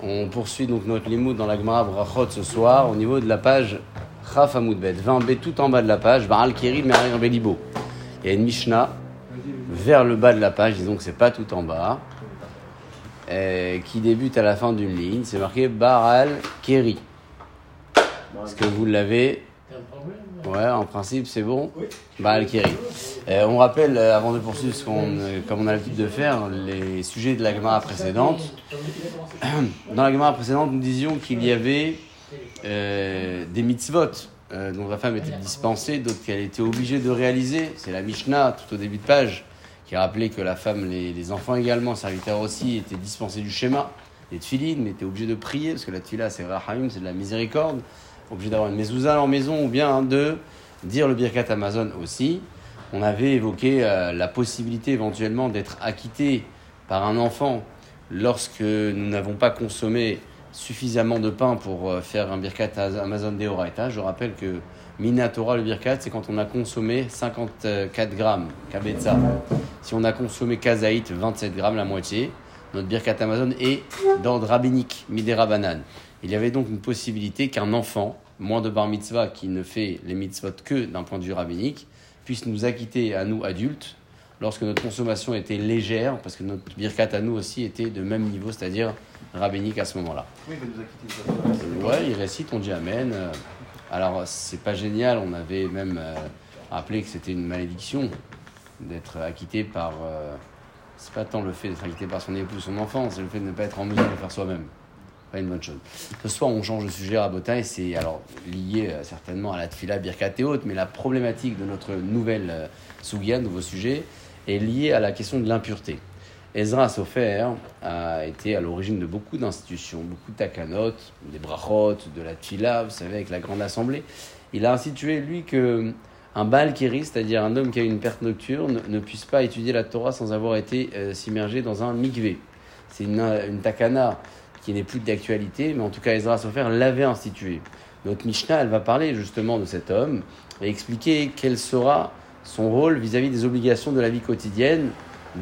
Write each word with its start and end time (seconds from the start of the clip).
On 0.00 0.28
poursuit 0.28 0.68
donc 0.68 0.86
notre 0.86 1.08
limoud 1.08 1.36
dans 1.36 1.46
la 1.46 1.56
Gemara 1.56 1.82
Brachot 1.82 2.30
ce 2.30 2.44
soir 2.44 2.88
au 2.88 2.94
niveau 2.94 3.18
de 3.18 3.26
la 3.26 3.36
page 3.36 3.80
Chaf 4.32 4.54
Amoudbet. 4.54 4.92
20b 4.92 5.38
tout 5.38 5.60
en 5.60 5.68
bas 5.68 5.82
de 5.82 5.88
la 5.88 5.96
page, 5.96 6.28
Baal 6.28 6.54
Kiri 6.54 6.84
Merir 6.84 7.18
Belibo. 7.18 7.58
Il 8.22 8.28
y 8.28 8.30
a 8.30 8.34
une 8.34 8.44
Mishnah 8.44 8.90
vers 9.70 10.04
le 10.04 10.14
bas 10.14 10.32
de 10.32 10.38
la 10.38 10.52
page, 10.52 10.74
disons 10.74 10.94
que 10.94 11.02
c'est 11.02 11.18
pas 11.18 11.32
tout 11.32 11.52
en 11.52 11.64
bas, 11.64 11.98
qui 13.84 13.98
débute 13.98 14.38
à 14.38 14.42
la 14.42 14.54
fin 14.54 14.72
d'une 14.72 14.94
ligne. 14.94 15.24
C'est 15.24 15.38
marqué 15.38 15.66
Baal 15.66 16.28
Kiri. 16.62 16.96
Est-ce 17.96 18.54
que 18.54 18.66
vous 18.66 18.84
l'avez? 18.84 19.42
Ouais, 20.46 20.68
en 20.68 20.84
principe, 20.84 21.26
c'est 21.26 21.42
bon? 21.42 21.72
Baal 22.20 22.46
Kiri. 22.46 22.70
Euh, 23.28 23.46
on 23.46 23.56
rappelle, 23.56 23.96
euh, 23.96 24.16
avant 24.16 24.32
de 24.32 24.38
poursuivre, 24.38 24.74
ce 24.74 24.84
qu'on, 24.84 25.16
euh, 25.18 25.40
comme 25.48 25.62
on 25.62 25.66
a 25.66 25.72
l'habitude 25.72 25.96
de 25.96 26.08
faire, 26.08 26.48
les 26.48 27.02
sujets 27.02 27.34
de 27.34 27.42
la 27.42 27.54
Gemara 27.54 27.80
précédente. 27.80 28.42
Dans 29.94 30.02
la 30.02 30.12
Gemara 30.12 30.34
précédente, 30.34 30.72
nous 30.72 30.80
disions 30.80 31.16
qu'il 31.16 31.42
y 31.42 31.50
avait 31.50 31.96
des 32.62 33.62
mitzvot 33.62 34.10
dont 34.50 34.88
la 34.88 34.98
femme 34.98 35.16
était 35.16 35.36
dispensée, 35.40 35.98
d'autres 35.98 36.24
qu'elle 36.24 36.40
était 36.40 36.62
obligée 36.62 36.98
de 36.98 37.10
réaliser. 37.10 37.72
C'est 37.76 37.92
la 37.92 38.02
Mishnah, 38.02 38.52
tout 38.52 38.74
au 38.74 38.78
début 38.78 38.98
de 38.98 39.02
page, 39.02 39.44
qui 39.86 39.96
rappelait 39.96 40.28
que 40.28 40.40
la 40.40 40.56
femme, 40.56 40.88
les, 40.88 41.12
les 41.12 41.32
enfants 41.32 41.54
également, 41.54 41.94
serviteurs 41.94 42.40
aussi, 42.40 42.76
étaient 42.78 42.96
dispensés 42.96 43.40
du 43.40 43.50
schéma, 43.50 43.90
des 44.30 44.38
tfilines, 44.38 44.82
mais 44.82 44.90
étaient 44.90 45.04
obligés 45.04 45.26
de 45.26 45.34
prier, 45.34 45.72
parce 45.72 45.84
que 45.84 45.90
la 45.90 46.00
tfila, 46.00 46.30
c'est 46.30 46.44
Rahamim, 46.44 46.88
c'est 46.88 47.00
de 47.00 47.04
la 47.04 47.12
miséricorde, 47.12 47.80
obligés 48.30 48.50
d'avoir 48.50 48.70
une 48.70 48.76
mezouza 48.76 49.14
leur 49.14 49.28
maison, 49.28 49.64
ou 49.64 49.68
bien 49.68 50.02
de 50.02 50.36
dire 50.84 51.08
le 51.08 51.14
Birkat 51.14 51.50
Amazon 51.50 51.90
aussi. 52.02 52.40
On 52.92 53.02
avait 53.02 53.32
évoqué 53.32 53.84
euh, 53.84 54.12
la 54.12 54.28
possibilité 54.28 54.92
éventuellement 54.92 55.48
d'être 55.48 55.76
acquitté 55.80 56.44
par 56.88 57.04
un 57.04 57.16
enfant 57.16 57.62
lorsque 58.10 58.60
nous 58.60 59.08
n'avons 59.08 59.34
pas 59.34 59.50
consommé 59.50 60.20
suffisamment 60.52 61.18
de 61.18 61.30
pain 61.30 61.56
pour 61.56 61.90
euh, 61.90 62.00
faire 62.00 62.30
un 62.30 62.38
birkat 62.38 62.70
Amazon 63.02 63.32
Deoraita. 63.32 63.90
Je 63.90 64.00
rappelle 64.00 64.34
que 64.34 64.60
Minatora, 65.00 65.56
le 65.56 65.64
birkat, 65.64 65.96
c'est 65.98 66.10
quand 66.10 66.30
on 66.30 66.38
a 66.38 66.44
consommé 66.44 67.06
54 67.08 68.16
grammes, 68.16 68.48
kabetza. 68.70 69.16
Si 69.82 69.94
on 69.94 70.04
a 70.04 70.12
consommé 70.12 70.58
kazaït, 70.58 71.10
27 71.10 71.56
grammes, 71.56 71.76
la 71.76 71.84
moitié, 71.84 72.30
notre 72.74 72.86
birkat 72.86 73.16
Amazon 73.20 73.50
est 73.60 73.82
d'ordre 74.22 74.46
rabbinique, 74.46 75.04
midera 75.08 75.46
banane. 75.46 75.82
Il 76.22 76.30
y 76.30 76.36
avait 76.36 76.52
donc 76.52 76.68
une 76.68 76.78
possibilité 76.78 77.48
qu'un 77.48 77.72
enfant, 77.72 78.16
moins 78.38 78.60
de 78.60 78.70
bar 78.70 78.86
mitzvah, 78.86 79.26
qui 79.26 79.48
ne 79.48 79.62
fait 79.62 80.00
les 80.06 80.14
mitzvot 80.14 80.52
que 80.64 80.84
d'un 80.84 81.02
point 81.02 81.18
de 81.18 81.24
vue 81.24 81.32
rabbinique, 81.32 81.88
puisse 82.24 82.46
nous 82.46 82.64
acquitter 82.64 83.14
à 83.14 83.24
nous 83.24 83.44
adultes 83.44 83.96
lorsque 84.40 84.62
notre 84.62 84.82
consommation 84.82 85.34
était 85.34 85.56
légère, 85.56 86.18
parce 86.18 86.36
que 86.36 86.42
notre 86.42 86.62
birkat 86.76 87.08
à 87.12 87.20
nous 87.20 87.32
aussi 87.32 87.64
était 87.64 87.90
de 87.90 88.02
même 88.02 88.22
niveau, 88.24 88.52
c'est-à-dire 88.52 88.94
rabbinique 89.32 89.78
à 89.78 89.84
ce 89.84 89.98
moment-là. 89.98 90.26
Oui, 90.48 90.56
il 90.56 90.60
va 90.60 90.74
nous 90.76 90.82
acquitter. 90.82 91.86
Ouais, 91.86 92.10
il 92.10 92.14
récite, 92.14 92.48
on 92.52 92.58
dit 92.58 92.72
Amen. 92.72 93.12
Euh, 93.12 93.32
Alors, 93.90 94.22
c'est 94.26 94.60
pas 94.60 94.74
génial, 94.74 95.18
on 95.18 95.32
avait 95.32 95.66
même 95.66 95.96
euh, 95.98 96.14
rappelé 96.70 97.02
que 97.02 97.08
c'était 97.08 97.32
une 97.32 97.46
malédiction 97.46 98.10
d'être 98.80 99.18
acquitté 99.18 99.64
par. 99.64 99.92
euh, 100.02 100.34
c'est 100.96 101.12
pas 101.12 101.24
tant 101.24 101.42
le 101.42 101.52
fait 101.52 101.68
d'être 101.68 101.84
acquitté 101.84 102.06
par 102.06 102.20
son 102.20 102.34
époux, 102.36 102.60
son 102.60 102.78
enfant, 102.78 103.08
c'est 103.10 103.20
le 103.20 103.28
fait 103.28 103.40
de 103.40 103.46
ne 103.46 103.52
pas 103.52 103.64
être 103.64 103.78
en 103.80 103.84
mesure 103.84 104.04
de 104.04 104.10
le 104.10 104.16
faire 104.16 104.30
soi-même. 104.30 104.64
Pas 105.34 105.40
une 105.40 105.48
bonne 105.48 105.60
chose. 105.60 105.78
Ce 106.22 106.28
soir, 106.28 106.48
on 106.48 106.62
change 106.62 106.84
de 106.84 106.90
sujet 106.90 107.16
à 107.16 107.28
Botin 107.28 107.56
et 107.56 107.64
c'est 107.64 107.96
alors 107.96 108.20
lié 108.46 108.90
euh, 108.90 109.02
certainement 109.02 109.52
à 109.52 109.56
la 109.56 109.66
tfila, 109.66 109.98
birkat 109.98 110.30
et 110.38 110.44
autres, 110.44 110.62
mais 110.64 110.74
la 110.74 110.86
problématique 110.86 111.58
de 111.58 111.64
notre 111.64 111.92
nouvelle 111.94 112.50
euh, 112.50 112.66
Sugia, 113.02 113.40
nouveau 113.40 113.60
sujet, 113.60 114.04
est 114.46 114.58
liée 114.58 114.92
à 114.92 115.00
la 115.00 115.10
question 115.10 115.40
de 115.40 115.48
l'impureté. 115.48 115.98
Ezra 116.54 116.88
Sofer 116.88 117.48
a 117.82 118.24
été 118.26 118.54
à 118.54 118.60
l'origine 118.60 119.00
de 119.00 119.06
beaucoup 119.06 119.36
d'institutions, 119.36 120.02
beaucoup 120.02 120.30
de 120.30 120.36
takanot, 120.36 120.92
des 121.24 121.40
brachot, 121.40 121.96
de 122.14 122.22
la 122.22 122.36
tfila, 122.36 122.84
vous 122.84 122.90
savez, 122.90 123.16
avec 123.16 123.30
la 123.30 123.40
grande 123.40 123.60
assemblée. 123.60 124.04
Il 124.52 124.64
a 124.64 124.72
institué, 124.72 125.18
lui, 125.18 125.42
que 125.42 125.92
un 126.36 126.44
Baal 126.44 126.74
c'est-à-dire 126.76 127.42
un 127.42 127.56
homme 127.56 127.72
qui 127.72 127.80
a 127.80 127.82
une 127.82 127.98
perte 127.98 128.22
nocturne, 128.22 128.82
ne 128.88 129.00
puisse 129.00 129.24
pas 129.24 129.42
étudier 129.42 129.72
la 129.72 129.82
Torah 129.82 130.12
sans 130.12 130.32
avoir 130.32 130.54
été 130.54 130.90
euh, 130.94 131.12
s'immerger 131.12 131.60
dans 131.60 131.82
un 131.82 131.92
mikvé. 131.92 132.38
C'est 132.88 133.02
une, 133.02 133.18
une 133.18 133.58
takana 133.58 134.20
qui 134.64 134.72
n'est 134.72 134.82
plus 134.82 135.00
d'actualité, 135.00 135.74
mais 135.74 135.82
en 135.82 135.90
tout 135.90 136.00
cas, 136.00 136.14
Ezra 136.14 136.38
Sofer 136.38 136.64
l'avait 136.70 137.04
institué. 137.04 137.60
Notre 138.06 138.26
Mishnah, 138.26 138.62
elle 138.62 138.68
va 138.68 138.80
parler 138.80 139.14
justement 139.14 139.58
de 139.58 139.64
cet 139.66 139.90
homme 139.90 140.22
et 140.62 140.68
expliquer 140.68 141.32
quel 141.34 141.58
sera 141.58 142.12
son 142.44 142.70
rôle 142.70 142.98
vis-à-vis 142.98 143.30
des 143.30 143.44
obligations 143.44 143.92
de 143.92 144.00
la 144.00 144.08
vie 144.08 144.20
quotidienne 144.20 144.90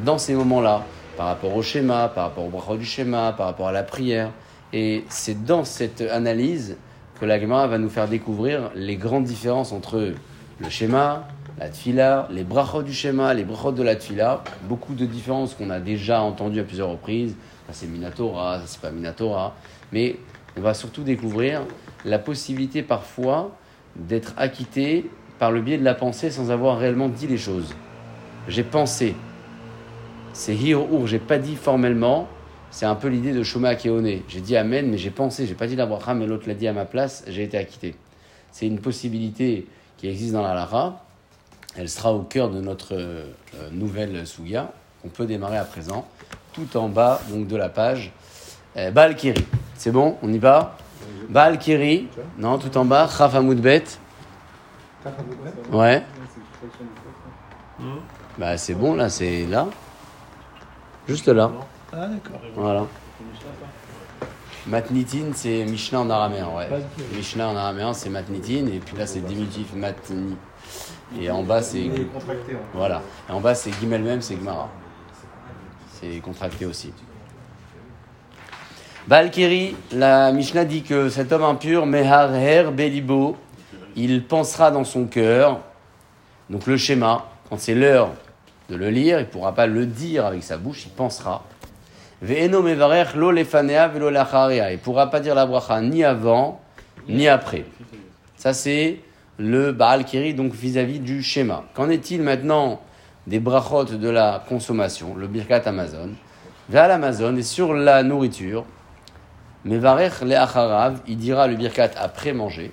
dans 0.05 0.17
ces 0.17 0.33
moments-là, 0.33 0.85
par 1.17 1.27
rapport 1.27 1.55
au 1.55 1.61
schéma, 1.61 2.09
par 2.13 2.25
rapport 2.25 2.45
au 2.45 2.49
brachot 2.49 2.77
du 2.77 2.85
schéma, 2.85 3.33
par 3.37 3.47
rapport 3.47 3.67
à 3.67 3.71
la 3.71 3.83
prière. 3.83 4.31
Et 4.73 5.05
c'est 5.09 5.45
dans 5.45 5.63
cette 5.63 6.01
analyse 6.01 6.77
que 7.19 7.25
la 7.25 7.39
Gemara 7.39 7.67
va 7.67 7.77
nous 7.77 7.89
faire 7.89 8.07
découvrir 8.07 8.71
les 8.75 8.95
grandes 8.95 9.25
différences 9.25 9.71
entre 9.71 10.13
le 10.59 10.69
schéma, 10.69 11.27
la 11.59 11.69
tfila, 11.69 12.27
les 12.31 12.43
brachot 12.43 12.81
du 12.81 12.93
schéma, 12.93 13.33
les 13.33 13.43
brachot 13.43 13.71
de 13.71 13.83
la 13.83 13.95
tfila. 13.95 14.43
Beaucoup 14.63 14.95
de 14.95 15.05
différences 15.05 15.53
qu'on 15.53 15.69
a 15.69 15.79
déjà 15.79 16.21
entendues 16.21 16.59
à 16.59 16.63
plusieurs 16.63 16.89
reprises. 16.89 17.35
C'est 17.71 17.87
Minatora, 17.87 18.59
ça 18.59 18.67
c'est 18.67 18.81
pas 18.81 18.91
Minatora. 18.91 19.55
Mais 19.91 20.17
on 20.57 20.61
va 20.61 20.73
surtout 20.73 21.03
découvrir 21.03 21.61
la 22.05 22.19
possibilité 22.19 22.83
parfois 22.83 23.51
d'être 23.95 24.33
acquitté 24.37 25.09
par 25.39 25.51
le 25.51 25.61
biais 25.61 25.77
de 25.77 25.83
la 25.83 25.95
pensée 25.95 26.29
sans 26.29 26.51
avoir 26.51 26.77
réellement 26.77 27.09
dit 27.09 27.27
les 27.27 27.37
choses. 27.37 27.73
J'ai 28.47 28.63
pensé. 28.63 29.15
C'est 30.33 30.55
hir 30.55 30.81
j'ai 31.05 31.19
pas 31.19 31.37
dit 31.37 31.55
formellement. 31.55 32.27
C'est 32.71 32.85
un 32.85 32.95
peu 32.95 33.07
l'idée 33.07 33.33
de 33.33 33.43
Shoma 33.43 33.75
Keone. 33.75 34.21
J'ai 34.27 34.41
dit 34.41 34.57
Amen, 34.57 34.89
mais 34.89 34.97
j'ai 34.97 35.11
pensé, 35.11 35.45
j'ai 35.45 35.53
pas 35.53 35.67
dit 35.67 35.75
la 35.75 35.85
bracha, 35.85 36.13
mais 36.13 36.25
l'autre 36.25 36.47
l'a 36.47 36.55
dit 36.55 36.67
à 36.67 36.73
ma 36.73 36.85
place, 36.85 37.23
j'ai 37.27 37.43
été 37.43 37.57
acquitté. 37.57 37.95
C'est 38.51 38.65
une 38.65 38.79
possibilité 38.79 39.67
qui 39.97 40.07
existe 40.07 40.33
dans 40.33 40.41
la 40.41 40.53
Lara. 40.53 41.05
Elle 41.75 41.89
sera 41.89 42.13
au 42.13 42.21
cœur 42.21 42.49
de 42.49 42.61
notre 42.61 42.93
euh, 42.93 43.25
nouvelle 43.71 44.25
Souga, 44.27 44.71
qu'on 45.01 45.09
peut 45.09 45.25
démarrer 45.25 45.57
à 45.57 45.65
présent, 45.65 46.07
tout 46.53 46.77
en 46.77 46.87
bas 46.87 47.19
donc 47.29 47.47
de 47.47 47.57
la 47.57 47.69
page. 47.69 48.11
Euh, 48.77 48.91
Baal 48.91 49.15
Kiri. 49.15 49.45
C'est 49.75 49.91
bon, 49.91 50.17
on 50.21 50.31
y 50.31 50.37
va? 50.37 50.77
Baal 51.29 51.57
Kiri. 51.57 52.07
Non, 52.37 52.57
tout 52.57 52.75
en 52.77 52.85
bas. 52.85 53.07
Chaf 53.09 53.35
Amoudbet. 53.35 53.83
Ouais. 55.71 56.03
Bah 58.37 58.57
c'est 58.57 58.75
bon 58.75 58.95
là, 58.95 59.09
c'est 59.09 59.45
là. 59.45 59.67
Juste 61.07 61.27
là. 61.27 61.51
Ah, 61.91 62.07
d'accord. 62.07 62.39
Voilà. 62.55 62.85
Matnitin, 64.65 65.33
c'est 65.33 65.65
Mishnah 65.65 65.99
en 65.99 66.09
araméen, 66.09 66.47
ouais. 66.55 66.69
Mishnah 67.13 67.49
en 67.49 67.55
araméen, 67.55 67.93
c'est 67.93 68.09
Matnitin, 68.09 68.65
et 68.67 68.79
puis 68.79 68.95
là, 68.95 69.05
c'est 69.05 69.19
diminutif 69.19 69.73
Matni. 69.75 70.37
Et 71.19 71.29
en 71.29 71.43
bas, 71.43 71.61
c'est. 71.61 71.81
Hein. 71.81 72.55
Voilà. 72.73 73.01
Et 73.29 73.31
en 73.33 73.41
bas, 73.41 73.55
c'est 73.55 73.71
Gimel 73.73 74.01
même, 74.01 74.21
c'est 74.21 74.35
Gmara. 74.35 74.69
C'est 76.03 76.19
contracté 76.19 76.65
aussi. 76.65 76.91
Balkiri, 79.07 79.75
la 79.91 80.31
Mishnah 80.31 80.65
dit 80.65 80.81
que 80.83 81.07
cet 81.09 81.31
homme 81.31 81.43
impur, 81.43 81.85
Mehar 81.85 82.33
Her 82.35 82.71
Belibo, 82.71 83.37
il 83.95 84.25
pensera 84.25 84.71
dans 84.71 84.83
son 84.83 85.05
cœur, 85.05 85.59
donc 86.49 86.67
le 86.67 86.75
schéma, 86.77 87.25
quand 87.49 87.57
c'est 87.57 87.75
l'heure 87.75 88.11
de 88.69 88.75
le 88.75 88.89
lire, 88.89 89.19
il 89.19 89.23
ne 89.23 89.27
pourra 89.27 89.53
pas 89.55 89.67
le 89.67 89.85
dire 89.85 90.25
avec 90.25 90.43
sa 90.43 90.57
bouche, 90.57 90.83
il 90.85 90.91
pensera. 90.91 91.43
Il 92.21 92.51
ne 92.51 92.57
pourra 94.77 95.09
pas 95.09 95.19
dire 95.19 95.35
la 95.35 95.45
bracha 95.45 95.81
ni 95.81 96.03
avant, 96.03 96.61
ni 97.07 97.27
après. 97.27 97.65
Ça, 98.35 98.53
c'est 98.53 98.99
le 99.37 99.71
Baal 99.71 100.05
Kiri, 100.05 100.33
donc 100.33 100.53
vis-à-vis 100.53 100.99
du 100.99 101.21
schéma. 101.23 101.63
Qu'en 101.73 101.89
est-il 101.89 102.21
maintenant 102.21 102.81
des 103.27 103.39
brachot 103.39 103.85
de 103.85 104.09
la 104.09 104.43
consommation, 104.47 105.15
le 105.15 105.27
Birkat 105.27 105.61
Amazon 105.65 106.09
Vers 106.69 106.87
l'Amazon 106.87 107.35
et 107.35 107.43
sur 107.43 107.73
la 107.73 108.03
nourriture, 108.03 108.63
le 109.65 109.85
acharav, 109.85 111.01
il 111.07 111.17
dira 111.17 111.47
le 111.47 111.55
Birkat 111.55 111.91
après 111.97 112.31
manger. 112.31 112.71